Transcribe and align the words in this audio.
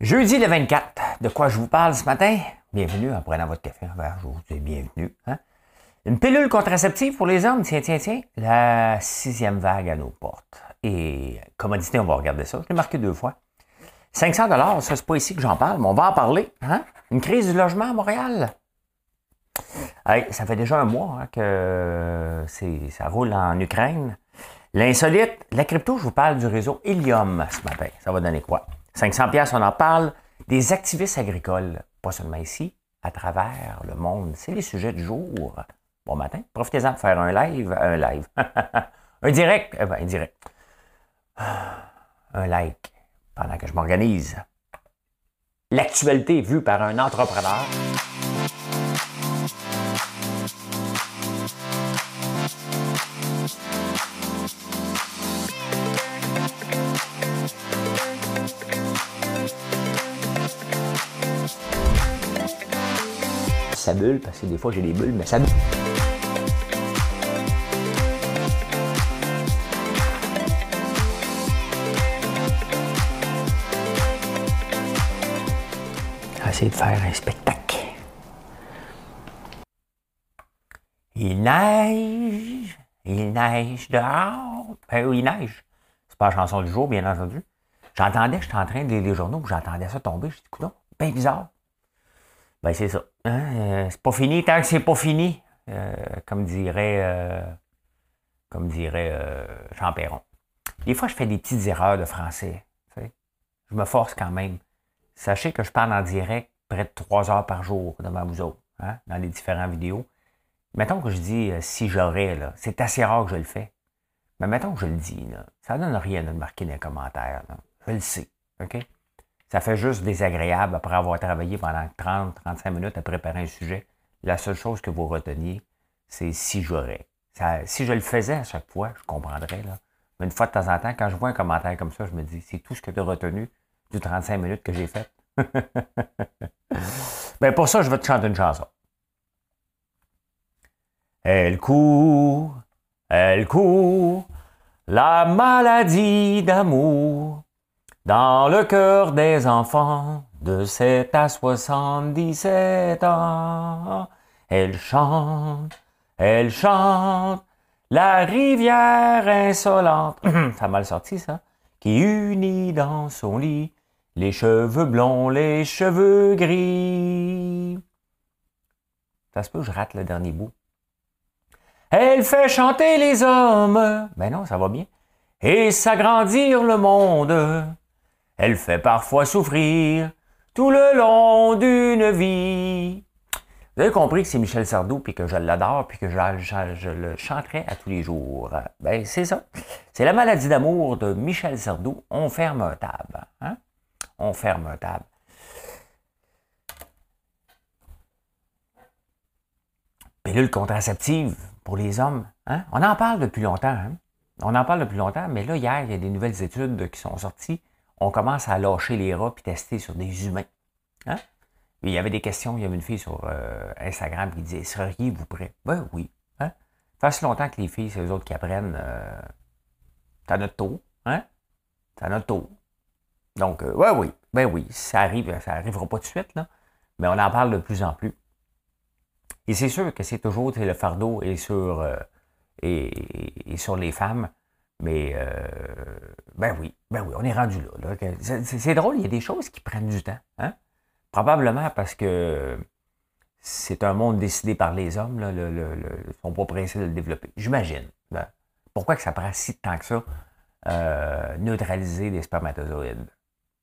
Jeudi 0.00 0.38
le 0.38 0.46
24, 0.46 1.18
de 1.20 1.28
quoi 1.28 1.50
je 1.50 1.58
vous 1.58 1.66
parle 1.66 1.94
ce 1.94 2.06
matin? 2.06 2.38
Bienvenue 2.72 3.12
en 3.12 3.20
prenant 3.20 3.46
votre 3.46 3.60
café 3.60 3.84
en 3.84 3.94
verre, 4.00 4.16
je 4.22 4.28
vous 4.28 4.40
dis 4.50 4.58
bienvenue. 4.58 5.14
Hein? 5.26 5.36
Une 6.06 6.18
pilule 6.18 6.48
contraceptive 6.48 7.18
pour 7.18 7.26
les 7.26 7.44
hommes, 7.44 7.60
tiens, 7.60 7.82
tiens, 7.82 7.98
tiens, 7.98 8.22
la 8.38 8.98
sixième 9.02 9.58
vague 9.58 9.90
à 9.90 9.96
nos 9.96 10.08
portes. 10.08 10.62
Et 10.82 11.38
commodité, 11.58 11.98
on 11.98 12.04
va 12.04 12.14
regarder 12.14 12.46
ça, 12.46 12.62
je 12.62 12.68
l'ai 12.70 12.74
marqué 12.74 12.96
deux 12.96 13.12
fois. 13.12 13.34
500 14.12 14.48
dollars, 14.48 14.82
ça 14.82 14.96
c'est 14.96 15.04
pas 15.04 15.16
ici 15.16 15.36
que 15.36 15.42
j'en 15.42 15.56
parle, 15.56 15.78
mais 15.78 15.88
on 15.88 15.92
va 15.92 16.08
en 16.08 16.12
parler. 16.14 16.50
Hein? 16.62 16.82
Une 17.10 17.20
crise 17.20 17.50
du 17.50 17.52
logement 17.52 17.90
à 17.90 17.92
Montréal. 17.92 18.54
ça 20.30 20.46
fait 20.46 20.56
déjà 20.56 20.80
un 20.80 20.86
mois 20.86 21.18
hein, 21.20 21.26
que 21.30 22.46
ça 22.48 23.08
roule 23.08 23.34
en 23.34 23.60
Ukraine. 23.60 24.16
L'insolite, 24.72 25.46
la 25.52 25.66
crypto, 25.66 25.98
je 25.98 26.04
vous 26.04 26.10
parle 26.10 26.38
du 26.38 26.46
réseau 26.46 26.80
Helium 26.84 27.44
ce 27.50 27.62
matin. 27.64 27.88
Ça 28.02 28.10
va 28.12 28.20
donner 28.20 28.40
quoi? 28.40 28.66
500 29.00 29.30
pièces, 29.30 29.54
on 29.54 29.62
en 29.62 29.72
parle. 29.72 30.12
Des 30.46 30.74
activistes 30.74 31.16
agricoles, 31.16 31.80
pas 32.02 32.12
seulement 32.12 32.36
ici, 32.36 32.74
à 33.02 33.10
travers 33.10 33.80
le 33.88 33.94
monde. 33.94 34.32
C'est 34.36 34.52
les 34.52 34.60
sujets 34.60 34.92
du 34.92 35.02
jour. 35.02 35.56
Bon 36.04 36.16
matin. 36.16 36.42
Profitez-en 36.52 36.92
de 36.92 36.98
faire 36.98 37.18
un 37.18 37.32
live. 37.32 37.72
Un 37.80 37.96
live. 37.96 38.26
un 39.22 39.30
direct. 39.30 39.74
Eh 39.80 39.86
ben, 39.86 39.96
un 40.02 40.04
direct. 40.04 40.44
Un 42.34 42.46
like 42.46 42.92
pendant 43.34 43.56
que 43.56 43.66
je 43.66 43.72
m'organise. 43.72 44.36
L'actualité 45.70 46.42
vue 46.42 46.60
par 46.60 46.82
un 46.82 46.98
entrepreneur. 46.98 47.64
Ça 63.80 63.94
bulle, 63.94 64.20
parce 64.20 64.38
que 64.38 64.46
des 64.46 64.58
fois 64.58 64.72
j'ai 64.72 64.82
des 64.82 64.92
bulles, 64.92 65.12
mais 65.12 65.26
ça 65.26 65.38
bulle. 65.38 65.48
de 76.68 76.74
faire 76.74 77.02
un 77.02 77.12
spectacle. 77.12 77.78
Il 81.14 81.42
neige, 81.42 82.78
il 83.04 83.32
neige 83.32 83.88
dehors. 83.88 84.76
Ben 84.90 85.06
oui, 85.06 85.18
il 85.18 85.24
neige. 85.24 85.64
C'est 86.08 86.18
pas 86.18 86.28
la 86.28 86.34
chanson 86.34 86.62
du 86.62 86.70
jour, 86.70 86.86
bien 86.88 87.10
entendu. 87.10 87.42
J'entendais, 87.94 88.40
j'étais 88.42 88.56
en 88.56 88.66
train 88.66 88.84
de 88.84 88.90
lire 88.90 89.02
les 89.02 89.14
journaux, 89.14 89.42
j'entendais 89.46 89.88
ça 89.88 90.00
tomber. 90.00 90.30
Je 90.30 90.36
dis, 90.36 90.42
non, 90.60 90.72
bien 90.98 91.10
bizarre. 91.10 91.48
Ben, 92.62 92.74
c'est 92.74 92.88
ça. 92.88 93.04
Hein, 93.24 93.56
euh, 93.56 93.90
c'est 93.90 94.00
pas 94.00 94.12
fini 94.12 94.44
tant 94.44 94.60
que 94.60 94.66
c'est 94.66 94.80
pas 94.80 94.94
fini, 94.94 95.42
euh, 95.68 95.94
comme 96.26 96.44
dirait, 96.44 97.00
euh, 97.02 97.42
comme 98.48 98.68
dirait 98.68 99.46
Jean 99.78 99.92
Perron. 99.92 100.22
Des 100.86 100.94
fois, 100.94 101.08
je 101.08 101.14
fais 101.14 101.26
des 101.26 101.38
petites 101.38 101.66
erreurs 101.66 101.98
de 101.98 102.04
français. 102.04 102.64
Je 103.70 103.76
me 103.76 103.84
force 103.84 104.14
quand 104.16 104.32
même. 104.32 104.58
Sachez 105.14 105.52
que 105.52 105.62
je 105.62 105.70
parle 105.70 105.92
en 105.92 106.02
direct 106.02 106.50
près 106.68 106.84
de 106.84 106.90
trois 106.92 107.30
heures 107.30 107.46
par 107.46 107.62
jour 107.62 107.94
devant 108.00 108.24
vous 108.24 108.40
autres, 108.40 108.58
hein, 108.80 108.98
dans 109.06 109.16
les 109.16 109.28
différentes 109.28 109.70
vidéos. 109.70 110.04
Mettons 110.74 111.00
que 111.00 111.10
je 111.10 111.18
dis 111.18 111.52
si 111.60 111.88
j'aurais, 111.88 112.36
c'est 112.56 112.80
assez 112.80 113.04
rare 113.04 113.26
que 113.26 113.30
je 113.30 113.36
le 113.36 113.44
fais. 113.44 113.72
Mais 114.40 114.48
mettons 114.48 114.74
que 114.74 114.80
je 114.80 114.86
le 114.86 114.96
dis, 114.96 115.24
là, 115.30 115.46
ça 115.60 115.78
ne 115.78 115.84
donne 115.84 115.94
rien 115.94 116.24
de 116.24 116.32
marquer 116.32 116.64
dans 116.64 116.72
les 116.72 116.78
commentaires. 116.80 117.42
Je 117.86 117.92
le 117.92 118.00
sais. 118.00 118.28
OK? 118.60 118.76
Ça 119.50 119.60
fait 119.60 119.76
juste 119.76 120.04
désagréable 120.04 120.76
après 120.76 120.94
avoir 120.94 121.18
travaillé 121.18 121.58
pendant 121.58 121.88
30-35 121.98 122.70
minutes 122.70 122.96
à 122.96 123.02
préparer 123.02 123.40
un 123.40 123.46
sujet. 123.46 123.84
La 124.22 124.38
seule 124.38 124.54
chose 124.54 124.80
que 124.80 124.90
vous 124.90 125.08
reteniez, 125.08 125.60
c'est 126.06 126.32
si 126.32 126.62
j'aurais. 126.62 127.08
si 127.64 127.84
je 127.84 127.92
le 127.92 128.00
faisais 128.00 128.34
à 128.34 128.44
chaque 128.44 128.68
fois, 128.68 128.92
je 128.96 129.02
comprendrais. 129.02 129.62
Là. 129.64 129.80
Mais 130.18 130.26
une 130.26 130.30
fois 130.30 130.46
de 130.46 130.52
temps 130.52 130.68
en 130.68 130.78
temps, 130.78 130.94
quand 130.96 131.08
je 131.08 131.16
vois 131.16 131.30
un 131.30 131.32
commentaire 131.32 131.76
comme 131.76 131.90
ça, 131.90 132.06
je 132.06 132.12
me 132.12 132.22
dis, 132.22 132.40
c'est 132.40 132.60
tout 132.60 132.76
ce 132.76 132.82
que 132.82 132.92
tu 132.92 133.00
as 133.00 133.02
retenu 133.02 133.50
du 133.90 133.98
35 133.98 134.38
minutes 134.38 134.62
que 134.62 134.72
j'ai 134.72 134.86
fait? 134.86 135.10
ben 137.40 137.52
pour 137.52 137.68
ça, 137.68 137.82
je 137.82 137.90
vais 137.90 137.98
te 137.98 138.06
chanter 138.06 138.28
une 138.28 138.36
chanson. 138.36 138.66
Elle 141.24 141.58
court, 141.58 142.54
elle 143.08 143.48
court, 143.48 144.28
la 144.86 145.24
maladie 145.24 146.44
d'amour 146.44 147.42
dans 148.10 148.48
le 148.48 148.64
cœur 148.64 149.12
des 149.12 149.46
enfants 149.46 150.24
de 150.42 150.64
7 150.64 151.14
à 151.14 151.28
77 151.28 153.04
ans. 153.04 154.08
Elle 154.48 154.76
chante, 154.76 155.80
elle 156.18 156.50
chante, 156.50 157.44
la 157.88 158.24
rivière 158.24 159.28
insolente. 159.28 160.18
ça 160.58 160.64
a 160.64 160.66
mal 160.66 160.84
sorti, 160.84 161.20
ça. 161.20 161.38
Qui 161.78 162.00
unit 162.00 162.72
dans 162.72 163.10
son 163.10 163.38
lit 163.38 163.72
les 164.16 164.32
cheveux 164.32 164.86
blonds, 164.86 165.28
les 165.28 165.64
cheveux 165.64 166.34
gris. 166.34 167.78
Ça 169.34 169.44
se 169.44 169.50
peut 169.50 169.62
je 169.62 169.70
rate 169.70 169.94
le 169.94 170.02
dernier 170.02 170.32
bout. 170.32 170.50
Elle 171.90 172.24
fait 172.24 172.48
chanter 172.48 172.98
les 172.98 173.22
hommes. 173.22 174.10
Ben 174.16 174.32
non, 174.32 174.46
ça 174.46 174.58
va 174.58 174.68
bien. 174.68 174.86
Et 175.40 175.70
s'agrandir 175.70 176.64
le 176.64 176.76
monde. 176.76 177.76
Elle 178.42 178.56
fait 178.56 178.78
parfois 178.78 179.26
souffrir 179.26 180.12
tout 180.54 180.70
le 180.70 180.96
long 180.96 181.56
d'une 181.56 182.10
vie. 182.10 183.04
Vous 183.76 183.82
avez 183.82 183.92
compris 183.92 184.22
que 184.22 184.28
c'est 184.28 184.38
Michel 184.38 184.66
Sardou, 184.66 184.98
puis 184.98 185.12
que 185.12 185.26
je 185.26 185.36
l'adore, 185.36 185.86
puis 185.86 185.98
que 185.98 186.08
je, 186.08 186.88
le 186.88 187.16
chanterai 187.18 187.66
à 187.66 187.76
tous 187.76 187.90
les 187.90 188.02
jours. 188.02 188.50
Ben, 188.80 189.04
c'est 189.04 189.26
ça. 189.26 189.44
C'est 189.92 190.06
la 190.06 190.14
maladie 190.14 190.48
d'amour 190.48 190.96
de 190.96 191.12
Michel 191.12 191.58
Sardou. 191.58 192.02
On 192.08 192.30
ferme 192.30 192.62
un 192.62 192.76
table. 192.76 193.26
Hein? 193.42 193.58
On 194.18 194.32
ferme 194.32 194.68
un 194.68 194.78
table. 194.78 195.04
Pilule 200.22 200.50
contraceptive 200.50 201.36
pour 201.62 201.76
les 201.76 202.00
hommes. 202.00 202.26
Hein? 202.46 202.64
On 202.72 202.82
en 202.82 202.96
parle 202.96 203.20
depuis 203.20 203.42
longtemps. 203.42 203.68
Hein? 203.68 203.98
On 204.42 204.54
en 204.54 204.64
parle 204.64 204.80
depuis 204.80 204.96
longtemps, 204.96 205.28
mais 205.28 205.44
là, 205.44 205.56
hier, 205.56 205.82
il 205.82 205.90
y 205.90 205.94
a 205.94 205.98
des 205.98 206.08
nouvelles 206.08 206.42
études 206.42 206.90
qui 206.90 206.98
sont 206.98 207.18
sorties 207.18 207.60
on 208.00 208.10
commence 208.10 208.48
à 208.48 208.58
lâcher 208.58 208.96
les 208.96 209.14
rats 209.14 209.34
puis 209.34 209.44
tester 209.44 209.78
sur 209.78 209.94
des 209.94 210.26
humains. 210.26 210.44
Hein? 211.06 211.16
il 211.82 211.90
y 211.90 211.98
avait 211.98 212.10
des 212.10 212.20
questions, 212.20 212.58
il 212.58 212.62
y 212.62 212.64
avait 212.66 212.74
une 212.74 212.82
fille 212.82 212.98
sur 212.98 213.24
euh, 213.24 213.72
Instagram 213.78 214.30
qui 214.32 214.42
disait 214.42 214.64
Seriez-vous 214.64 215.26
prêt? 215.26 215.54
Ben 215.64 215.88
oui. 215.92 216.10
Hein? 216.38 216.52
Ça 217.00 217.10
longtemps 217.22 217.48
que 217.48 217.60
les 217.60 217.68
filles, 217.68 217.90
c'est 217.90 218.00
eux 218.00 218.10
autres 218.10 218.24
qui 218.24 218.34
apprennent. 218.34 218.76
Euh, 218.78 219.20
T'as 220.26 220.36
notre 220.36 220.56
tour. 220.56 220.80
T'as 221.04 222.08
notre 222.08 222.26
tour. 222.26 222.48
Donc, 223.36 223.62
euh, 223.62 223.72
oui. 223.94 224.12
Ben 224.32 224.46
oui, 224.46 224.66
ça 224.70 225.00
arrive, 225.00 225.38
ça 225.40 225.54
arrivera 225.54 225.86
pas 225.86 225.98
tout 225.98 226.04
de 226.04 226.06
suite. 226.06 226.34
Mais 226.98 227.08
on 227.08 227.18
en 227.18 227.30
parle 227.30 227.50
de 227.50 227.58
plus 227.58 227.82
en 227.82 227.94
plus. 227.94 228.16
Et 229.46 229.54
c'est 229.54 229.68
sûr 229.68 229.92
que 229.92 230.02
c'est 230.02 230.18
toujours 230.18 230.52
le 230.56 230.74
fardeau 230.74 231.22
et, 231.22 231.36
et 232.62 233.56
sur 233.56 233.76
les 233.76 233.92
femmes. 233.92 234.28
Mais, 234.80 235.12
euh, 235.14 235.46
ben 236.36 236.56
oui, 236.58 236.74
ben 236.90 237.02
oui, 237.02 237.14
on 237.16 237.22
est 237.22 237.32
rendu 237.32 237.60
là. 237.60 237.96
C'est 238.42 238.74
drôle, 238.74 238.96
il 238.96 239.02
y 239.02 239.06
a 239.06 239.08
des 239.08 239.20
choses 239.20 239.50
qui 239.50 239.60
prennent 239.60 239.88
du 239.88 240.02
temps. 240.02 240.18
Hein? 240.38 240.54
Probablement 241.12 241.68
parce 241.70 241.94
que 241.94 242.58
c'est 243.40 243.84
un 243.84 243.94
monde 243.94 244.18
décidé 244.18 244.54
par 244.54 244.72
les 244.74 244.96
hommes, 244.96 245.18
là, 245.20 245.32
le, 245.32 245.50
le, 245.50 245.76
ils 246.08 246.14
sont 246.20 246.32
pas 246.32 246.46
pressés 246.46 246.78
de 246.78 246.84
le 246.84 246.92
développer. 246.92 247.30
J'imagine. 247.36 247.88
Pourquoi 248.72 248.96
que 248.96 249.02
ça 249.02 249.12
prend 249.12 249.32
si 249.32 249.58
temps 249.58 249.76
que 249.76 249.84
ça, 249.84 250.04
euh, 250.68 251.36
neutraliser 251.38 252.10
les 252.10 252.22
spermatozoïdes? 252.22 253.10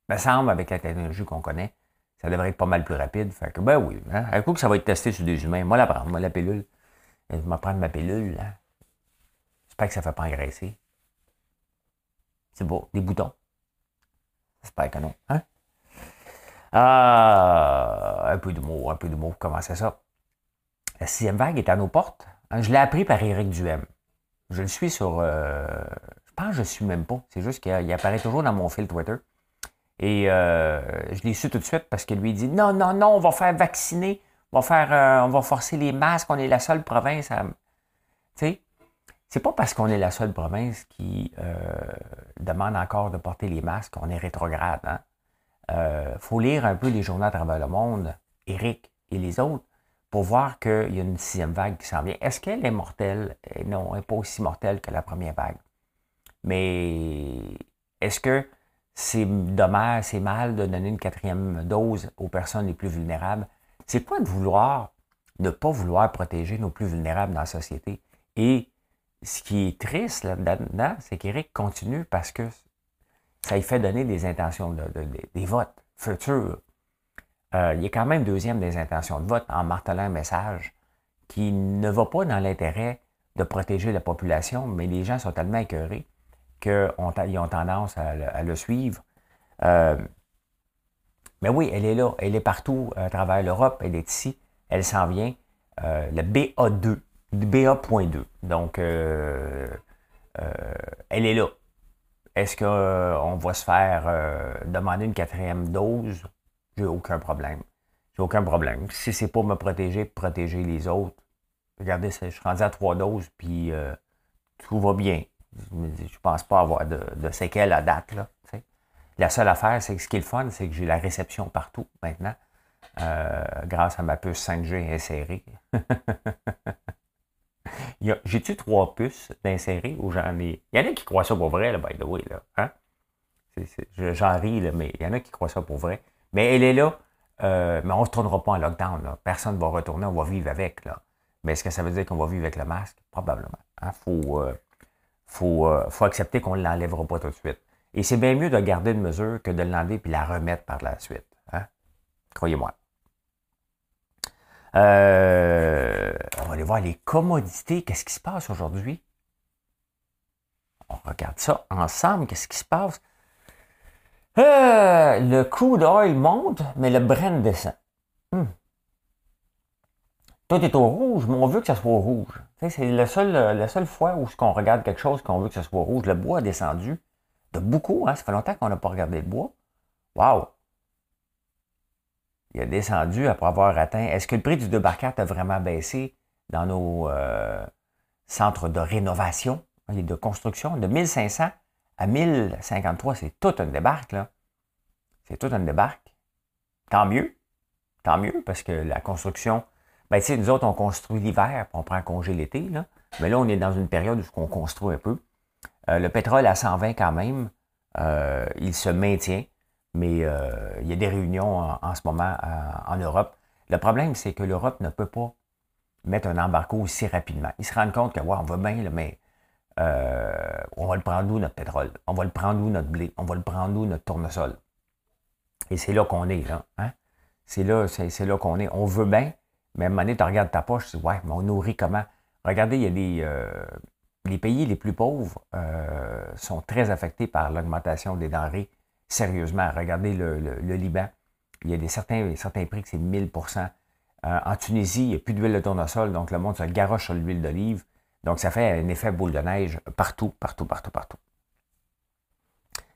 Il 0.08 0.12
me 0.14 0.18
semble, 0.18 0.50
avec 0.50 0.70
la 0.70 0.78
technologie 0.78 1.24
qu'on 1.24 1.40
connaît, 1.40 1.74
ça 2.20 2.28
devrait 2.28 2.50
être 2.50 2.56
pas 2.56 2.66
mal 2.66 2.84
plus 2.84 2.94
rapide. 2.94 3.32
Fait 3.32 3.50
que, 3.50 3.60
ben 3.60 3.78
oui, 3.78 4.00
hein, 4.12 4.26
un 4.30 4.42
coup 4.42 4.52
que 4.52 4.60
ça 4.60 4.68
va 4.68 4.76
être 4.76 4.84
testé 4.84 5.12
sur 5.12 5.24
des 5.24 5.42
humains, 5.44 5.64
moi 5.64 5.76
la 5.76 5.86
prendre, 5.86 6.10
moi 6.10 6.20
la 6.20 6.30
pilule. 6.30 6.64
Je 7.30 7.36
vais 7.36 7.58
prendre 7.58 7.78
ma 7.78 7.88
pilule, 7.88 8.34
là. 8.34 8.54
J'espère 9.68 9.88
que 9.88 9.94
ça 9.94 10.00
ne 10.00 10.04
fait 10.04 10.12
pas 10.12 10.24
engraisser. 10.24 10.78
C'est 12.58 12.64
beau, 12.64 12.88
des 12.92 13.00
boutons. 13.00 13.30
J'espère 14.64 14.90
que 14.90 14.98
non. 14.98 15.14
Hein? 15.28 15.42
Ah, 16.72 18.32
un 18.32 18.38
peu 18.38 18.52
mots, 18.54 18.90
un 18.90 18.96
peu 18.96 19.08
mots. 19.08 19.32
Comment 19.38 19.60
c'est 19.60 19.76
ça? 19.76 20.00
La 20.98 21.06
sixième 21.06 21.36
vague 21.36 21.56
est 21.56 21.68
à 21.68 21.76
nos 21.76 21.86
portes. 21.86 22.26
Hein, 22.50 22.60
je 22.62 22.72
l'ai 22.72 22.78
appris 22.78 23.04
par 23.04 23.22
Éric 23.22 23.50
Duhem. 23.50 23.84
Je 24.50 24.62
le 24.62 24.66
suis 24.66 24.90
sur. 24.90 25.20
Euh, 25.20 25.68
je 26.26 26.32
pense 26.34 26.48
que 26.48 26.54
je 26.54 26.58
ne 26.58 26.64
suis 26.64 26.84
même 26.84 27.04
pas. 27.04 27.20
C'est 27.30 27.42
juste 27.42 27.62
qu'il 27.62 27.92
apparaît 27.92 28.18
toujours 28.18 28.42
dans 28.42 28.52
mon 28.52 28.68
fil 28.68 28.88
Twitter. 28.88 29.14
Et 30.00 30.28
euh, 30.28 30.80
je 31.14 31.22
l'ai 31.22 31.34
su 31.34 31.50
tout 31.50 31.60
de 31.60 31.64
suite 31.64 31.84
parce 31.88 32.06
que 32.06 32.14
lui 32.14 32.32
dit 32.32 32.48
Non, 32.48 32.72
non, 32.72 32.92
non, 32.92 33.14
on 33.14 33.20
va 33.20 33.30
faire 33.30 33.54
vacciner. 33.54 34.20
On 34.50 34.58
va 34.58 34.62
faire. 34.62 34.92
Euh, 34.92 35.26
on 35.26 35.28
va 35.28 35.42
forcer 35.42 35.76
les 35.76 35.92
masques. 35.92 36.28
On 36.28 36.38
est 36.38 36.48
la 36.48 36.58
seule 36.58 36.82
province 36.82 37.30
à. 37.30 37.44
Tu 37.44 37.50
sais? 38.34 38.62
C'est 39.28 39.40
pas 39.40 39.52
parce 39.52 39.74
qu'on 39.74 39.88
est 39.88 39.98
la 39.98 40.10
seule 40.10 40.32
province 40.32 40.84
qui 40.84 41.32
euh, 41.38 41.54
demande 42.40 42.76
encore 42.76 43.10
de 43.10 43.18
porter 43.18 43.48
les 43.48 43.60
masques 43.60 43.94
qu'on 43.94 44.08
est 44.08 44.16
rétrograde. 44.16 44.80
Hein? 44.84 45.00
Il 45.70 46.18
faut 46.18 46.40
lire 46.40 46.64
un 46.64 46.76
peu 46.76 46.88
les 46.88 47.02
journaux 47.02 47.26
à 47.26 47.30
travers 47.30 47.58
le 47.58 47.66
monde, 47.66 48.14
Eric 48.46 48.90
et 49.10 49.18
les 49.18 49.38
autres, 49.38 49.64
pour 50.10 50.22
voir 50.22 50.58
qu'il 50.58 50.94
y 50.94 50.98
a 50.98 51.02
une 51.02 51.18
sixième 51.18 51.52
vague 51.52 51.76
qui 51.76 51.86
s'en 51.86 52.02
vient. 52.02 52.16
Est-ce 52.22 52.40
qu'elle 52.40 52.64
est 52.64 52.70
mortelle? 52.70 53.36
Non, 53.66 53.90
elle 53.90 54.00
n'est 54.00 54.06
pas 54.06 54.14
aussi 54.14 54.40
mortelle 54.40 54.80
que 54.80 54.90
la 54.90 55.02
première 55.02 55.34
vague. 55.34 55.58
Mais 56.42 57.36
est-ce 58.00 58.18
que 58.18 58.48
c'est 58.94 59.26
dommage, 59.26 60.04
c'est 60.04 60.20
mal 60.20 60.56
de 60.56 60.64
donner 60.64 60.88
une 60.88 60.98
quatrième 60.98 61.64
dose 61.64 62.10
aux 62.16 62.28
personnes 62.28 62.66
les 62.66 62.74
plus 62.74 62.88
vulnérables? 62.88 63.46
C'est 63.86 64.04
quoi 64.04 64.20
de 64.20 64.26
vouloir, 64.26 64.92
ne 65.38 65.50
pas 65.50 65.70
vouloir 65.70 66.10
protéger 66.12 66.56
nos 66.56 66.70
plus 66.70 66.86
vulnérables 66.86 67.34
dans 67.34 67.40
la 67.40 67.46
société? 67.46 68.00
Et 68.36 68.70
ce 69.22 69.42
qui 69.42 69.68
est 69.68 69.80
triste 69.80 70.24
là-dedans, 70.24 70.96
c'est 71.00 71.16
qu'Éric 71.18 71.52
continue 71.52 72.04
parce 72.04 72.32
que 72.32 72.48
ça 73.42 73.56
lui 73.56 73.62
fait 73.62 73.80
donner 73.80 74.04
des 74.04 74.26
intentions, 74.26 74.70
de, 74.70 74.84
des 75.34 75.46
votes 75.46 75.74
futurs. 75.96 76.60
Euh, 77.54 77.74
il 77.76 77.84
est 77.84 77.90
quand 77.90 78.06
même 78.06 78.24
deuxième 78.24 78.60
des 78.60 78.76
intentions 78.76 79.20
de 79.20 79.28
vote 79.28 79.46
en 79.48 79.64
martelant 79.64 80.04
un 80.04 80.08
message 80.10 80.74
qui 81.28 81.52
ne 81.52 81.88
va 81.88 82.06
pas 82.06 82.24
dans 82.24 82.38
l'intérêt 82.38 83.00
de 83.36 83.44
protéger 83.44 83.92
la 83.92 84.00
population, 84.00 84.66
mais 84.66 84.86
les 84.86 85.04
gens 85.04 85.18
sont 85.18 85.32
tellement 85.32 85.58
écœurés 85.58 86.06
qu'ils 86.60 86.92
ont 86.98 87.48
tendance 87.48 87.96
à 87.96 88.42
le, 88.42 88.56
suivre. 88.56 89.02
Euh, 89.62 89.96
mais 91.40 91.48
oui, 91.48 91.70
elle 91.72 91.84
est 91.84 91.94
là, 91.94 92.14
elle 92.18 92.34
est 92.34 92.40
partout 92.40 92.92
à 92.96 93.08
travers 93.10 93.42
l'Europe, 93.42 93.80
elle 93.84 93.94
est 93.94 94.10
ici, 94.10 94.38
elle 94.68 94.84
s'en 94.84 95.06
vient. 95.06 95.34
Euh, 95.84 96.10
le 96.10 96.22
BA2, 96.22 96.98
BA.2. 97.32 98.24
Donc, 98.42 98.78
euh, 98.78 99.68
elle 101.08 101.26
est 101.26 101.34
là. 101.34 101.48
Est-ce 102.34 102.56
qu'on 102.56 103.36
va 103.36 103.54
se 103.54 103.64
faire 103.64 104.62
demander 104.66 105.06
une 105.06 105.14
quatrième 105.14 105.70
dose? 105.70 106.22
J'ai 106.76 106.84
aucun 106.84 107.18
problème. 107.18 107.62
J'ai 108.16 108.22
aucun 108.22 108.42
problème. 108.42 108.88
Si 108.90 109.12
c'est 109.12 109.28
pour 109.28 109.44
me 109.44 109.56
protéger, 109.56 110.04
protéger 110.04 110.62
les 110.62 110.86
autres, 110.86 111.16
regardez, 111.80 112.10
je 112.10 112.30
suis 112.30 112.40
rendu 112.44 112.62
à 112.62 112.70
trois 112.70 112.94
doses, 112.94 113.28
puis 113.36 113.72
tout 114.58 114.78
va 114.78 114.94
bien. 114.94 115.24
Je 115.56 115.74
ne 115.74 116.18
pense 116.22 116.44
pas 116.44 116.60
avoir 116.60 116.86
de, 116.86 117.30
séquelles 117.32 117.72
à 117.72 117.82
date. 117.82 118.14
La 119.18 119.28
seule 119.30 119.48
affaire, 119.48 119.82
c'est 119.82 119.96
que 119.96 120.02
ce 120.02 120.08
qui 120.08 120.16
est 120.16 120.20
le 120.20 120.24
fun, 120.24 120.48
c'est 120.50 120.68
que 120.68 120.74
j'ai 120.74 120.86
la 120.86 120.96
réception 120.96 121.48
partout 121.48 121.88
maintenant, 122.02 122.34
euh, 123.00 123.44
grâce 123.64 123.98
à 123.98 124.02
ma 124.02 124.16
puce 124.16 124.48
5G 124.48 124.94
insérée. 124.94 125.44
J'ai-tu 128.24 128.56
trois 128.56 128.94
puces 128.94 129.32
d'insérer 129.44 129.96
ou 129.98 130.10
j'en 130.10 130.38
ai? 130.38 130.62
Il 130.72 130.80
y 130.80 130.86
en 130.86 130.90
a 130.90 130.94
qui 130.94 131.04
croient 131.04 131.24
ça 131.24 131.36
pour 131.36 131.50
vrai, 131.50 131.72
là, 131.72 131.78
by 131.78 131.96
the 131.96 132.04
way. 132.04 132.22
Là, 132.28 132.42
hein? 132.56 132.70
J'en 133.96 134.38
ris, 134.38 134.60
là, 134.60 134.70
mais 134.72 134.92
il 134.94 135.02
y 135.02 135.06
en 135.06 135.12
a 135.12 135.20
qui 135.20 135.30
croient 135.30 135.48
ça 135.48 135.62
pour 135.62 135.78
vrai. 135.78 136.02
Mais 136.32 136.54
elle 136.54 136.62
est 136.62 136.72
là, 136.72 136.98
euh, 137.42 137.80
mais 137.84 137.92
on 137.92 137.98
ne 137.98 138.04
retournera 138.04 138.42
pas 138.42 138.52
en 138.52 138.58
lockdown. 138.58 139.16
Personne 139.24 139.56
ne 139.56 139.60
va 139.60 139.68
retourner, 139.68 140.06
on 140.06 140.12
va 140.12 140.24
vivre 140.24 140.48
avec. 140.48 140.84
Là. 140.84 141.02
Mais 141.44 141.52
est-ce 141.52 141.64
que 141.64 141.70
ça 141.70 141.82
veut 141.82 141.90
dire 141.90 142.06
qu'on 142.06 142.16
va 142.16 142.26
vivre 142.26 142.42
avec 142.42 142.56
le 142.56 142.64
masque? 142.64 142.98
Probablement. 143.10 143.58
Il 143.82 143.88
hein? 143.88 143.92
faut, 143.92 144.40
euh, 144.40 144.54
euh, 145.42 145.90
faut 145.90 146.04
accepter 146.04 146.40
qu'on 146.40 146.56
ne 146.56 146.62
l'enlèvera 146.62 147.04
pas 147.04 147.18
tout 147.18 147.30
de 147.30 147.34
suite. 147.34 147.60
Et 147.94 148.02
c'est 148.02 148.16
bien 148.16 148.34
mieux 148.34 148.50
de 148.50 148.60
garder 148.60 148.92
une 148.92 149.00
mesure 149.00 149.40
que 149.42 149.50
de 149.50 149.62
l'enlever 149.62 149.98
puis 149.98 150.10
la 150.10 150.24
remettre 150.24 150.64
par 150.64 150.82
la 150.82 150.98
suite. 150.98 151.26
Hein? 151.52 151.66
Croyez-moi. 152.34 152.74
Euh, 154.74 156.12
on 156.42 156.46
va 156.46 156.52
aller 156.54 156.62
voir 156.62 156.80
les 156.80 156.94
commodités. 157.04 157.82
Qu'est-ce 157.82 158.04
qui 158.04 158.14
se 158.14 158.20
passe 158.20 158.50
aujourd'hui? 158.50 159.02
On 160.88 160.96
regarde 161.04 161.38
ça 161.38 161.66
ensemble. 161.70 162.26
Qu'est-ce 162.26 162.48
qui 162.48 162.58
se 162.58 162.64
passe? 162.64 163.00
Euh, 164.38 165.18
le 165.20 165.42
coût 165.42 165.78
d'oil 165.78 166.14
monte, 166.14 166.62
mais 166.76 166.90
le 166.90 167.00
Brent 167.00 167.42
descend. 167.42 167.74
Hmm. 168.32 168.44
Tout 170.48 170.62
est 170.64 170.74
au 170.74 170.88
rouge, 170.88 171.26
mais 171.26 171.34
on 171.34 171.46
veut 171.46 171.60
que 171.60 171.66
ça 171.66 171.74
soit 171.74 171.90
au 171.90 171.98
rouge. 171.98 172.42
C'est 172.60 172.90
la 172.90 173.06
seule, 173.06 173.32
la 173.32 173.68
seule 173.68 173.86
fois 173.86 174.14
où 174.16 174.26
on 174.40 174.52
regarde 174.52 174.82
quelque 174.82 175.00
chose 175.00 175.22
qu'on 175.22 175.38
veut 175.40 175.48
que 175.48 175.54
ça 175.54 175.62
soit 175.62 175.82
rouge. 175.82 176.06
Le 176.06 176.14
bois 176.14 176.38
a 176.38 176.40
descendu 176.40 177.00
de 177.52 177.58
beaucoup. 177.60 178.06
Hein? 178.06 178.14
Ça 178.14 178.24
fait 178.24 178.32
longtemps 178.32 178.54
qu'on 178.54 178.68
n'a 178.68 178.76
pas 178.76 178.88
regardé 178.88 179.20
le 179.20 179.26
bois. 179.26 179.52
Wow! 180.14 180.48
Il 182.54 182.60
a 182.60 182.66
descendu 182.66 183.26
après 183.28 183.46
avoir 183.46 183.76
atteint. 183.76 184.04
Est-ce 184.04 184.26
que 184.26 184.36
le 184.36 184.42
prix 184.42 184.56
du 184.56 184.68
2 184.68 184.80
par 184.80 184.98
4 184.98 185.20
a 185.20 185.24
vraiment 185.24 185.60
baissé 185.60 186.16
dans 186.50 186.66
nos 186.66 187.08
euh, 187.08 187.64
centres 188.26 188.68
de 188.68 188.80
rénovation 188.80 189.62
et 189.92 190.02
de 190.02 190.14
construction? 190.14 190.76
De 190.76 190.86
1500 190.86 191.50
à 191.98 192.06
1053, 192.06 193.14
c'est 193.16 193.38
tout 193.40 193.54
un 193.58 193.66
débarque, 193.66 194.12
là. 194.12 194.30
C'est 195.24 195.36
tout 195.36 195.50
un 195.52 195.58
débarque. 195.58 196.14
Tant 196.90 197.06
mieux. 197.06 197.36
Tant 198.02 198.18
mieux, 198.18 198.42
parce 198.46 198.62
que 198.62 198.72
la 198.72 199.00
construction 199.00 199.62
ben, 200.10 200.22
tu 200.22 200.38
nous 200.38 200.48
autres, 200.48 200.64
on 200.64 200.72
construit 200.72 201.20
l'hiver, 201.20 201.66
puis 201.68 201.78
on 201.78 201.82
prend 201.82 202.00
congé 202.02 202.32
l'été, 202.32 202.60
là. 202.68 202.86
Mais 203.20 203.28
là, 203.28 203.38
on 203.38 203.48
est 203.48 203.56
dans 203.56 203.72
une 203.72 203.88
période 203.88 204.20
où 204.20 204.40
on 204.40 204.46
construit 204.46 204.94
un 204.94 204.98
peu. 204.98 205.18
Euh, 205.88 205.98
le 205.98 206.08
pétrole 206.08 206.46
à 206.46 206.54
120 206.54 206.94
quand 206.94 207.12
même, 207.12 207.50
euh, 207.98 208.46
il 208.56 208.74
se 208.74 208.88
maintient, 208.88 209.44
mais 209.94 210.24
euh, 210.24 210.70
il 210.80 210.88
y 210.88 210.92
a 210.92 210.96
des 210.96 211.08
réunions 211.08 211.58
en, 211.82 211.94
ce 211.94 212.02
moment 212.04 212.36
en 212.86 212.96
Europe. 212.96 213.36
Le 213.68 213.78
problème, 213.78 214.14
c'est 214.14 214.32
que 214.32 214.42
l'Europe 214.42 214.80
ne 214.80 214.88
peut 214.90 215.06
pas 215.06 215.34
mettre 216.04 216.28
un 216.28 216.38
embargo 216.38 216.78
aussi 216.78 217.06
rapidement. 217.06 217.50
Ils 217.58 217.64
se 217.64 217.74
rendent 217.74 217.92
compte 217.92 218.14
que, 218.14 218.20
ouais, 218.20 218.36
on 218.38 218.44
va 218.44 218.56
bien, 218.56 218.90
mais 218.90 219.18
on 219.76 220.86
va 220.86 220.96
le 220.96 221.02
prendre 221.02 221.32
où 221.32 221.38
notre 221.38 221.54
pétrole? 221.54 221.90
On 222.06 222.14
va 222.14 222.24
le 222.24 222.30
prendre 222.30 222.60
où 222.60 222.70
notre 222.70 222.88
blé? 222.88 223.12
On 223.16 223.24
va 223.24 223.34
le 223.34 223.42
prendre 223.42 223.78
où 223.78 223.86
notre 223.86 224.04
tournesol? 224.04 224.56
Et 225.70 225.76
c'est 225.76 225.92
là 225.92 226.04
qu'on 226.04 226.28
est, 226.28 226.48
là. 226.48 226.64
Hein? 226.78 226.92
C'est 227.46 227.64
là, 227.64 227.88
c'est, 227.88 228.26
là 228.26 228.38
qu'on 228.38 228.58
est. 228.58 228.68
On 228.72 228.86
veut 228.86 229.04
bien, 229.04 229.32
mais 229.74 229.84
à 229.84 229.86
un 229.86 229.90
moment 229.90 230.02
donné, 230.02 230.16
tu 230.16 230.22
regardes 230.22 230.50
ta 230.50 230.62
poche, 230.62 230.90
tu 230.90 230.96
dis, 230.96 231.02
ouais, 231.02 231.20
mais 231.24 231.32
on 231.32 231.42
nourrit 231.42 231.76
comment? 231.76 232.04
Regardez, 232.44 232.76
il 232.76 232.82
y 232.82 232.86
a 232.86 232.90
des. 232.90 233.20
Euh, 233.22 233.50
les 234.24 234.38
pays 234.38 234.66
les 234.66 234.76
plus 234.76 234.92
pauvres 234.92 235.42
euh, 235.54 236.24
sont 236.36 236.60
très 236.60 236.90
affectés 236.90 237.26
par 237.26 237.50
l'augmentation 237.50 238.16
des 238.16 238.28
denrées. 238.28 238.68
Sérieusement, 239.08 239.70
regardez 239.74 240.14
le, 240.14 240.58
Liban. 240.60 241.08
Il 241.64 241.70
y 241.70 241.74
a 241.74 241.76
des 241.76 241.88
certains, 241.88 242.36
certains 242.36 242.66
prix 242.66 242.82
que 242.82 242.88
c'est 242.88 242.98
1000% 242.98 243.68
euh, 244.26 244.40
En 244.44 244.56
Tunisie, 244.56 245.04
il 245.04 245.08
n'y 245.08 245.14
a 245.16 245.18
plus 245.18 245.34
d'huile 245.34 245.52
de 245.52 245.60
tournesol, 245.60 246.12
donc 246.12 246.30
le 246.30 246.38
monde 246.38 246.56
se 246.56 246.62
garoche 246.64 247.06
sur 247.06 247.14
l'huile 247.14 247.42
d'olive. 247.42 247.84
Donc, 248.24 248.38
ça 248.38 248.50
fait 248.50 248.80
un 248.80 248.88
effet 248.88 249.12
boule 249.12 249.32
de 249.32 249.38
neige 249.38 249.80
partout, 249.96 250.30
partout, 250.38 250.66
partout, 250.66 250.90
partout. 250.90 251.16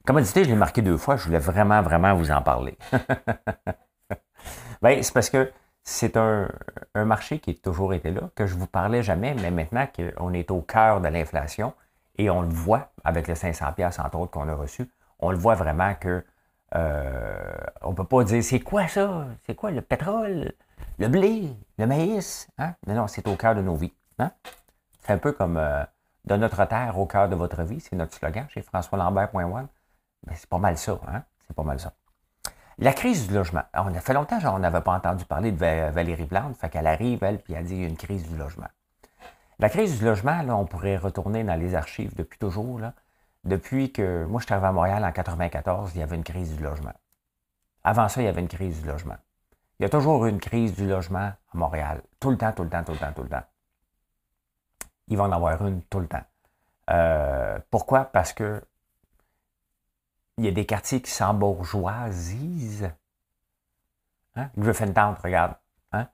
Commodité, 0.04 0.44
je 0.44 0.50
l'ai 0.50 0.56
marqué 0.56 0.82
deux 0.82 0.96
fois, 0.96 1.16
je 1.16 1.24
voulais 1.24 1.38
vraiment, 1.38 1.80
vraiment 1.80 2.14
vous 2.14 2.30
en 2.30 2.42
parler. 2.42 2.76
Bien, 4.82 5.00
c'est 5.00 5.14
parce 5.14 5.30
que 5.30 5.52
c'est 5.84 6.16
un, 6.16 6.48
marché 6.94 7.38
qui 7.38 7.50
a 7.50 7.54
toujours 7.54 7.94
été 7.94 8.10
là, 8.10 8.22
que 8.34 8.46
je 8.46 8.54
ne 8.54 8.60
vous 8.60 8.66
parlais 8.66 9.02
jamais, 9.02 9.34
mais 9.34 9.50
maintenant 9.50 9.86
qu'on 9.86 10.32
est 10.32 10.50
au 10.50 10.60
cœur 10.60 11.00
de 11.00 11.08
l'inflation, 11.08 11.72
et 12.16 12.30
on 12.30 12.42
le 12.42 12.48
voit 12.48 12.92
avec 13.04 13.28
les 13.28 13.36
500 13.36 13.72
pièces 13.72 13.98
entre 13.98 14.18
autres 14.18 14.32
qu'on 14.32 14.48
a 14.48 14.54
reçus, 14.54 14.88
on 15.22 15.30
le 15.30 15.38
voit 15.38 15.54
vraiment 15.54 15.94
que 15.94 16.24
euh, 16.74 17.54
on 17.82 17.94
peut 17.94 18.04
pas 18.04 18.24
dire 18.24 18.42
c'est 18.42 18.60
quoi 18.60 18.88
ça, 18.88 19.26
c'est 19.46 19.54
quoi 19.54 19.70
le 19.70 19.80
pétrole, 19.80 20.52
le 20.98 21.08
blé, 21.08 21.56
le 21.78 21.86
maïs, 21.86 22.48
hein? 22.58 22.74
Non, 22.86 22.94
non, 22.94 23.06
c'est 23.06 23.26
au 23.28 23.36
cœur 23.36 23.54
de 23.54 23.62
nos 23.62 23.76
vies. 23.76 23.94
Hein? 24.18 24.32
C'est 25.00 25.12
un 25.12 25.18
peu 25.18 25.32
comme 25.32 25.56
euh, 25.56 25.84
de 26.24 26.36
notre 26.36 26.64
terre 26.66 26.98
au 26.98 27.06
cœur 27.06 27.28
de 27.28 27.36
votre 27.36 27.62
vie, 27.62 27.80
c'est 27.80 27.96
notre 27.96 28.14
slogan 28.14 28.46
chez 28.50 28.62
François 28.62 28.98
Lambert.one. 28.98 29.68
Mais 30.26 30.34
c'est 30.34 30.48
pas 30.48 30.58
mal 30.58 30.76
ça, 30.76 30.98
hein? 31.08 31.22
C'est 31.46 31.54
pas 31.54 31.62
mal 31.62 31.78
ça. 31.78 31.92
La 32.78 32.92
crise 32.92 33.28
du 33.28 33.34
logement. 33.34 33.62
on 33.74 33.94
a 33.94 34.00
fait 34.00 34.14
longtemps 34.14 34.40
qu'on 34.40 34.58
n'avait 34.58 34.80
pas 34.80 34.94
entendu 34.94 35.24
parler 35.24 35.52
de 35.52 35.58
Valérie 35.58 36.26
Plante, 36.26 36.56
fait 36.56 36.70
qu'elle 36.70 36.86
arrive, 36.86 37.22
elle, 37.22 37.38
puis 37.38 37.52
elle 37.52 37.64
dit 37.64 37.82
une 37.82 37.96
crise 37.96 38.26
du 38.28 38.36
logement. 38.36 38.68
La 39.58 39.68
crise 39.68 39.98
du 39.98 40.04
logement, 40.04 40.42
là, 40.42 40.56
on 40.56 40.64
pourrait 40.64 40.96
retourner 40.96 41.44
dans 41.44 41.54
les 41.54 41.74
archives 41.74 42.14
depuis 42.16 42.38
toujours. 42.38 42.80
Depuis 43.44 43.92
que 43.92 44.24
moi, 44.24 44.40
je 44.40 44.46
suis 44.46 44.52
arrivé 44.52 44.68
à 44.68 44.72
Montréal 44.72 45.04
en 45.04 45.12
94, 45.12 45.92
il 45.94 46.00
y 46.00 46.02
avait 46.02 46.16
une 46.16 46.24
crise 46.24 46.56
du 46.56 46.62
logement. 46.62 46.92
Avant 47.84 48.08
ça, 48.08 48.22
il 48.22 48.24
y 48.24 48.28
avait 48.28 48.40
une 48.40 48.48
crise 48.48 48.80
du 48.80 48.86
logement. 48.86 49.16
Il 49.78 49.82
y 49.82 49.86
a 49.86 49.88
toujours 49.88 50.24
eu 50.26 50.30
une 50.30 50.38
crise 50.38 50.76
du 50.76 50.86
logement 50.86 51.32
à 51.32 51.36
Montréal. 51.54 52.02
Tout 52.20 52.30
le 52.30 52.38
temps, 52.38 52.52
tout 52.52 52.62
le 52.62 52.70
temps, 52.70 52.84
tout 52.84 52.92
le 52.92 52.98
temps, 52.98 53.12
tout 53.12 53.22
le 53.22 53.28
temps. 53.28 53.42
Il 55.08 55.16
va 55.16 55.24
en 55.24 55.32
avoir 55.32 55.66
une 55.66 55.82
tout 55.82 55.98
le 55.98 56.06
temps. 56.06 56.22
Euh, 56.90 57.58
pourquoi? 57.70 58.04
Parce 58.04 58.32
que 58.32 58.62
il 60.38 60.44
y 60.44 60.48
a 60.48 60.52
des 60.52 60.66
quartiers 60.66 61.02
qui 61.02 61.10
s'embourgeoisisent. 61.10 62.90
Hein? 64.36 64.50
Griffintown, 64.56 65.16
regarde. 65.22 65.54
Hein? 65.92 66.08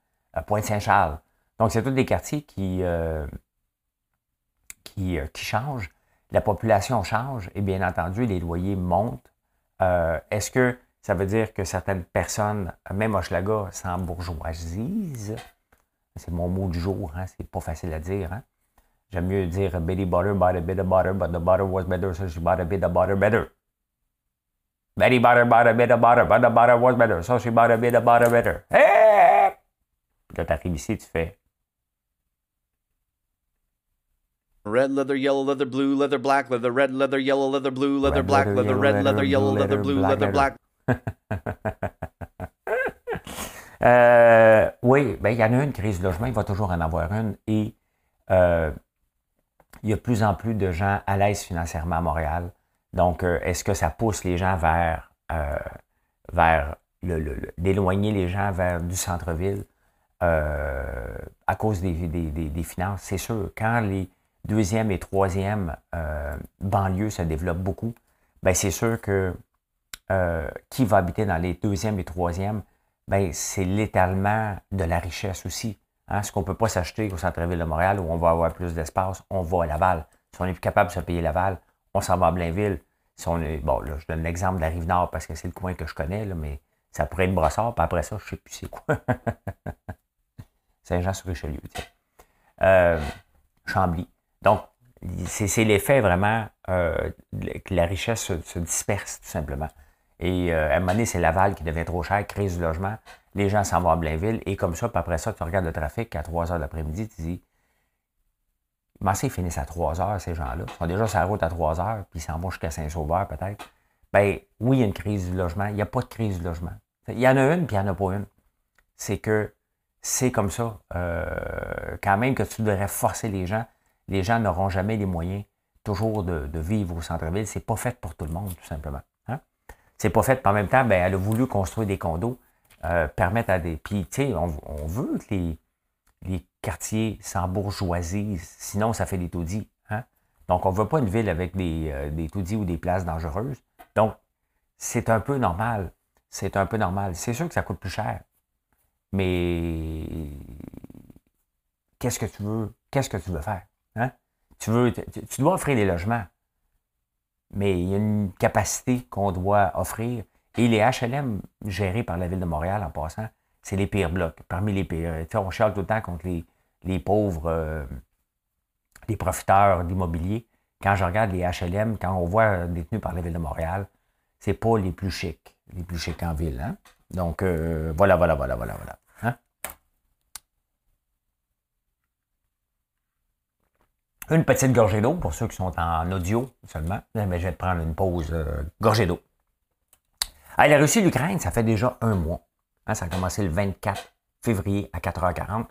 Pointe-Saint-Charles. 0.47 1.21
Donc, 1.59 1.73
c'est 1.73 1.83
tous 1.83 1.91
des 1.91 2.05
quartiers 2.05 2.43
qui, 2.43 2.83
euh, 2.83 3.27
qui, 4.85 5.19
euh, 5.19 5.27
qui, 5.29 5.45
changent. 5.45 5.91
La 6.31 6.41
population 6.41 7.03
change 7.03 7.51
et 7.55 7.61
bien 7.61 7.87
entendu, 7.87 8.27
les 8.27 8.41
loyers 8.41 8.77
montent. 8.77 9.33
Euh, 9.81 10.19
est-ce 10.31 10.51
que 10.51 10.77
ça 11.01 11.15
veut 11.15 11.27
dire 11.27 11.55
que 11.55 11.65
certaines 11.65 12.05
personnes, 12.05 12.73
même 12.93 13.15
Hochelaga, 13.15 13.69
s'embourgeoisisent? 13.71 15.37
C'est 16.17 16.33
mon 16.33 16.49
mot 16.49 16.69
du 16.69 16.81
jour, 16.81 17.13
hein? 17.15 17.27
c'est 17.27 17.49
pas 17.49 17.61
facile 17.61 17.93
à 17.93 18.01
dire. 18.01 18.33
Hein? 18.33 18.43
J'aime 19.11 19.27
mieux 19.27 19.47
dire 19.47 19.81
Betty 19.81 20.05
Butter 20.05 20.35
bought 20.35 20.57
a 20.57 20.61
bit 20.61 20.79
of 20.79 20.87
butter, 20.87 21.15
but 21.15 21.33
the 21.33 21.39
butter 21.39 21.65
was 21.65 21.85
better, 21.85 22.13
so 22.13 22.27
she 22.29 22.41
bought 22.41 22.61
a 22.61 22.65
bit 22.65 22.83
of 22.83 22.93
butter 22.93 23.17
better. 23.17 23.53
Betty 24.99 25.21
butter, 25.21 25.45
butter, 25.45 25.75
better, 25.75 25.97
butter, 25.97 26.25
butter, 26.25 26.51
butter 26.51 26.77
was 26.77 26.97
better. 26.97 27.23
Ça, 27.23 27.39
c'est 27.39 27.53
butter, 27.53 27.77
better, 27.77 28.01
butter, 28.01 28.29
better. 28.29 28.65
Hey! 28.69 29.55
Puis 30.27 30.37
là, 30.37 30.45
t'arrives 30.45 30.75
ici, 30.75 30.99
tu 30.99 31.07
fais. 31.07 31.38
Red 34.69 34.93
leather, 34.93 35.17
yellow 35.17 35.43
leather, 35.43 35.67
blue 35.67 35.97
leather, 35.97 36.19
black 36.19 36.51
leather, 36.51 36.71
red 36.71 36.93
leather, 36.93 37.19
yellow 37.19 37.49
leather, 37.51 37.71
blue 37.71 37.99
leather, 37.99 38.23
black 38.23 38.47
leather, 38.47 38.77
red 38.77 39.03
leather, 39.03 39.25
yellow 39.25 39.53
leather, 39.53 39.79
blue 39.79 40.01
leather, 40.01 40.31
black. 40.31 40.55
euh, 43.83 44.71
oui, 44.83 45.17
ben, 45.21 45.31
il 45.31 45.39
y 45.39 45.45
en 45.45 45.53
a 45.53 45.65
une 45.65 45.73
crise 45.73 46.01
de 46.01 46.05
logement, 46.05 46.27
il 46.27 46.33
va 46.33 46.45
toujours 46.45 46.71
en 46.71 46.81
avoir 46.81 47.13
une. 47.13 47.37
Et 47.47 47.75
euh, 48.31 48.71
il 49.83 49.91
y 49.91 49.93
a 49.93 49.97
de 49.97 50.01
plus 50.01 50.23
en 50.23 50.35
plus 50.35 50.55
de 50.55 50.71
gens 50.71 51.01
à 51.07 51.17
l'aise 51.17 51.43
financièrement 51.43 51.97
à 51.97 52.01
Montréal. 52.01 52.51
Donc, 52.93 53.23
euh, 53.23 53.39
est-ce 53.43 53.65
que 53.65 53.75
ça 53.75 53.91
pousse 53.91 54.25
les 54.25 54.39
gens 54.39 54.57
vers, 54.57 55.13
euh, 55.33 55.57
vers 56.33 56.77
le, 57.03 57.53
d'éloigner 57.59 58.13
les 58.13 58.29
gens 58.29 58.51
vers 58.51 58.81
du 58.83 58.97
centre-ville 58.97 59.65
euh, 60.23 61.17
à 61.47 61.55
cause 61.55 61.81
des, 61.81 61.93
des, 61.93 62.31
des, 62.31 62.63
finances? 62.63 63.03
C'est 63.03 63.19
sûr, 63.19 63.51
quand 63.57 63.81
les 63.81 64.09
deuxième 64.45 64.91
et 64.91 64.99
troisième 64.99 65.77
banlieues 66.61 67.11
se 67.11 67.23
développent 67.23 67.63
beaucoup, 67.63 67.95
ben 68.43 68.55
c'est 68.55 68.71
sûr 68.71 69.01
que 69.01 69.35
qui 70.71 70.85
va 70.85 70.99
habiter 70.99 71.27
dans 71.27 71.37
les 71.37 71.55
deuxième 71.55 71.99
et 71.99 72.05
troisième, 72.05 72.63
ben 73.09 73.33
c'est 73.33 73.65
l'étalement 73.65 74.57
de 74.73 74.85
la 74.85 74.99
richesse 74.99 75.45
aussi. 75.47 75.79
Hein? 76.09 76.23
Ce 76.23 76.33
qu'on 76.33 76.41
ne 76.41 76.47
peut 76.47 76.55
pas 76.55 76.69
s'acheter 76.69 77.11
au 77.13 77.17
centre-ville 77.17 77.59
de 77.59 77.65
Montréal 77.65 78.01
où 78.01 78.05
on 78.11 78.17
va 78.17 78.31
avoir 78.31 78.53
plus 78.53 78.75
d'espace, 78.75 79.23
on 79.31 79.43
va 79.43 79.65
à 79.65 79.67
Laval. 79.67 80.07
Si 80.35 80.41
on 80.41 80.45
est 80.47 80.53
plus 80.53 80.61
capable 80.61 80.89
de 80.89 80.95
se 80.95 81.01
payer 81.01 81.21
Laval, 81.21 81.59
on 81.95 82.01
s'en 82.01 82.17
va 82.17 82.29
à 82.29 82.33
Blainville. 82.33 82.81
Si 83.17 83.29
on 83.29 83.41
est, 83.41 83.59
bon, 83.59 83.81
là, 83.81 83.99
je 83.99 84.07
donne 84.07 84.23
l'exemple 84.23 84.57
de 84.57 84.61
la 84.61 84.69
Rive-Nord 84.69 85.11
parce 85.11 85.27
que 85.27 85.35
c'est 85.35 85.49
le 85.49 85.53
coin 85.53 85.75
que 85.75 85.87
je 85.87 85.95
connais, 85.95 86.25
mais 86.27 86.61
ça 86.93 87.07
pourrait 87.07 87.25
être 87.25 87.35
Brossard, 87.35 87.75
puis 87.75 87.85
après 87.85 88.03
ça, 88.03 88.17
je 88.19 88.25
ne 88.25 88.29
sais 88.29 88.37
plus 88.37 88.55
c'est 88.55 88.71
quoi. 88.71 88.85
Saint-Jean-sur-Richelieu, 90.85 91.61
tiens. 91.73 91.85
Euh, 92.63 93.01
Chambly. 93.67 94.09
Donc, 94.43 94.61
c'est 95.27 95.65
l'effet 95.65 96.01
vraiment 96.01 96.47
euh, 96.69 97.11
que 97.65 97.75
la 97.75 97.87
richesse 97.87 98.21
se, 98.21 98.59
disperse, 98.59 99.21
tout 99.21 99.29
simplement. 99.29 99.69
Et 100.21 100.53
euh, 100.53 100.73
à 100.73 100.77
un 100.77 100.81
moment 100.81 100.93
donné, 100.93 101.07
c'est 101.07 101.21
Laval 101.21 101.55
qui 101.55 101.63
devient 101.63 101.85
trop 101.85 102.03
cher, 102.03 102.27
crise 102.27 102.57
du 102.57 102.63
logement. 102.63 102.97
Les 103.35 103.49
gens 103.49 103.63
s'en 103.63 103.81
vont 103.81 103.91
à 103.91 103.97
Blainville. 103.97 104.43
Et 104.47 104.57
comme 104.57 104.75
ça, 104.75 104.89
puis 104.89 104.99
après 104.99 105.19
ça, 105.19 105.33
tu 105.33 105.43
regardes 105.43 105.65
le 105.65 105.73
trafic 105.73 106.15
à 106.17 106.23
3 106.23 106.51
heures 106.51 106.59
de 106.59 106.63
l'après-midi, 106.63 107.09
tu 107.09 107.23
dis 107.23 107.43
Comment 108.99 109.15
ça, 109.15 109.29
ils 109.29 109.31
finissent 109.31 109.59
à 109.59 109.65
3 109.65 110.01
heures, 110.01 110.21
ces 110.21 110.35
gens-là? 110.35 110.65
Ils 110.67 110.73
sont 110.77 110.87
déjà 110.87 111.07
sur 111.07 111.19
la 111.21 111.25
route 111.25 111.43
à 111.43 111.49
3 111.49 111.81
heures, 111.81 112.05
puis 112.11 112.19
ils 112.19 112.23
s'en 112.23 112.39
vont 112.39 112.51
jusqu'à 112.51 112.73
Saint-Sauveur, 112.73 113.29
peut-être. 113.29 113.71
Ben 114.13 114.39
oui, 114.59 114.79
il 114.79 114.81
y 114.81 114.83
a 114.83 114.87
une 114.87 114.93
crise 114.93 115.31
du 115.31 115.37
logement. 115.37 115.67
Il 115.67 115.75
n'y 115.75 115.83
a 115.83 115.87
pas 115.87 116.01
de 116.01 116.07
crise 116.07 116.39
du 116.39 116.45
logement. 116.45 116.73
Il 117.07 117.21
y 117.21 117.29
en 117.29 117.37
a 117.37 117.55
une, 117.55 117.67
puis 117.67 117.77
il 117.77 117.79
n'y 117.81 117.89
en 117.89 117.93
a 117.93 117.95
pas 117.95 118.15
une. 118.15 118.27
C'est 118.97 119.19
que 119.19 119.55
c'est 120.03 120.33
comme 120.33 120.51
ça. 120.51 120.79
Euh, 120.95 121.97
quand 122.03 122.17
même 122.17 122.35
que 122.35 122.43
tu 122.43 122.63
devrais 122.63 122.89
forcer 122.89 123.29
les 123.29 123.47
gens, 123.47 123.65
les 124.09 124.23
gens 124.23 124.39
n'auront 124.39 124.69
jamais 124.69 124.97
les 124.97 125.07
moyens 125.07 125.45
toujours 125.85 126.23
de, 126.23 126.59
vivre 126.59 126.97
au 126.97 127.01
centre-ville. 127.01 127.47
C'est 127.47 127.65
pas 127.65 127.77
fait 127.77 127.99
pour 128.01 128.15
tout 128.15 128.27
le 128.27 128.33
monde, 128.33 128.55
tout 128.55 128.67
simplement. 128.67 129.01
Hein? 129.29 129.41
C'est 129.97 130.11
pas 130.11 130.23
fait. 130.23 130.47
En 130.47 130.53
même 130.53 130.69
temps, 130.69 130.85
ben, 130.85 131.03
elle 131.03 131.15
a 131.15 131.17
voulu 131.17 131.47
construire 131.47 131.87
des 131.87 131.99
condos, 131.99 132.39
euh, 132.85 133.09
permettre 133.09 133.51
à 133.51 133.59
des. 133.59 133.77
Puis, 133.77 134.07
tu 134.07 134.23
sais, 134.23 134.35
on, 134.35 134.87
veut 134.87 135.19
que 135.19 135.35
les, 135.35 135.59
les 136.23 136.47
quartiers 136.63 137.19
sans 137.23 137.49
bourgeoisie, 137.49 138.39
sinon 138.41 138.93
ça 138.93 139.07
fait 139.07 139.19
des 139.19 139.29
taudis. 139.29 139.69
Hein? 139.91 140.05
Donc, 140.49 140.67
on 140.67 140.73
ne 140.73 140.77
veut 140.77 140.89
pas 140.89 140.99
une 140.99 141.09
ville 141.09 141.29
avec 141.29 141.57
des, 141.57 141.91
euh, 141.93 142.11
des 142.11 142.29
taudis 142.29 142.57
ou 142.57 142.65
des 142.65 142.79
places 142.79 143.05
dangereuses. 143.05 143.63
Donc, 143.95 144.15
c'est 144.77 145.11
un 145.11 145.21
peu 145.21 145.39
normal. 145.39 145.93
C'est 146.31 146.57
un 146.57 146.67
peu 146.67 146.77
normal. 146.77 147.15
C'est 147.17 147.33
sûr 147.33 147.49
que 147.49 147.55
ça 147.55 147.63
coûte 147.63 147.79
plus 147.79 147.91
cher. 147.91 148.21
Mais 149.13 150.05
qu'est-ce 151.99 152.19
que 152.19 152.27
tu 152.27 152.43
veux? 152.43 152.75
Qu'est-ce 152.91 153.09
que 153.09 153.17
tu 153.17 153.31
veux 153.31 153.41
faire? 153.41 153.63
Hein? 153.97 154.11
Tu, 154.59 154.71
tu 155.29 155.41
dois 155.41 155.55
offrir 155.55 155.77
des 155.77 155.85
logements. 155.85 156.25
Mais 157.55 157.81
il 157.81 157.89
y 157.89 157.95
a 157.95 157.97
une 157.97 158.33
capacité 158.39 159.03
qu'on 159.09 159.33
doit 159.33 159.73
offrir. 159.75 160.25
Et 160.57 160.69
les 160.69 160.79
HLM 160.79 161.41
gérés 161.67 162.03
par 162.03 162.19
la 162.19 162.27
Ville 162.27 162.41
de 162.41 162.45
Montréal, 162.45 162.83
en 162.83 162.91
passant, 162.91 163.29
c'est 163.63 163.77
les 163.77 163.87
pires 163.87 164.11
blocs. 164.11 164.43
Parmi 164.49 164.73
les 164.73 164.85
pires. 164.85 165.27
on 165.35 165.51
chiale 165.51 165.73
tout 165.73 165.81
le 165.81 165.87
temps 165.87 166.01
contre 166.01 166.27
les, 166.83 166.99
pauvres, 166.99 167.47
euh, 167.47 167.87
les 169.09 169.17
profiteurs 169.17 169.85
d'immobilier. 169.85 170.47
Quand 170.83 170.95
je 170.95 171.05
regarde 171.05 171.33
les 171.33 171.41
HLM, 171.43 171.99
quand 171.99 172.15
on 172.15 172.25
voit 172.25 172.67
détenus 172.67 173.01
par 173.01 173.15
la 173.15 173.21
Ville 173.21 173.33
de 173.33 173.39
Montréal, 173.39 173.87
c'est 174.41 174.55
pas 174.55 174.79
les 174.79 174.93
plus 174.93 175.11
chics, 175.11 175.57
les 175.73 175.83
plus 175.83 175.99
chics 175.99 176.23
en 176.23 176.35
ville. 176.35 176.61
Hein? 176.61 176.77
Donc, 177.11 177.43
euh, 177.43 177.93
voilà, 177.97 178.17
voilà, 178.17 178.35
voilà, 178.35 178.57
voilà, 178.57 178.75
voilà. 178.75 178.99
Hein? 179.23 179.37
Une 184.31 184.45
petite 184.45 184.75
gorgée 184.75 185.01
d'eau 185.01 185.15
pour 185.15 185.33
ceux 185.33 185.49
qui 185.49 185.57
sont 185.57 185.73
en 185.79 186.13
audio 186.13 186.51
seulement. 186.67 187.01
Mais 187.15 187.41
je 187.41 187.47
vais 187.47 187.53
te 187.53 187.57
prendre 187.57 187.81
une 187.81 187.95
pause 187.95 188.29
euh, 188.33 188.63
gorgée 188.79 189.07
d'eau. 189.07 189.21
la 190.59 190.77
Russie 190.77 190.99
et 190.99 191.03
l'Ukraine, 191.03 191.41
ça 191.41 191.51
fait 191.51 191.63
déjà 191.63 191.97
un 192.03 192.15
mois. 192.15 192.43
Hein, 192.87 192.95
ça 192.95 193.07
a 193.07 193.09
commencé 193.09 193.43
le 193.43 193.49
24 193.49 194.13
février 194.43 194.91
à 194.93 194.99
4h40. 194.99 195.65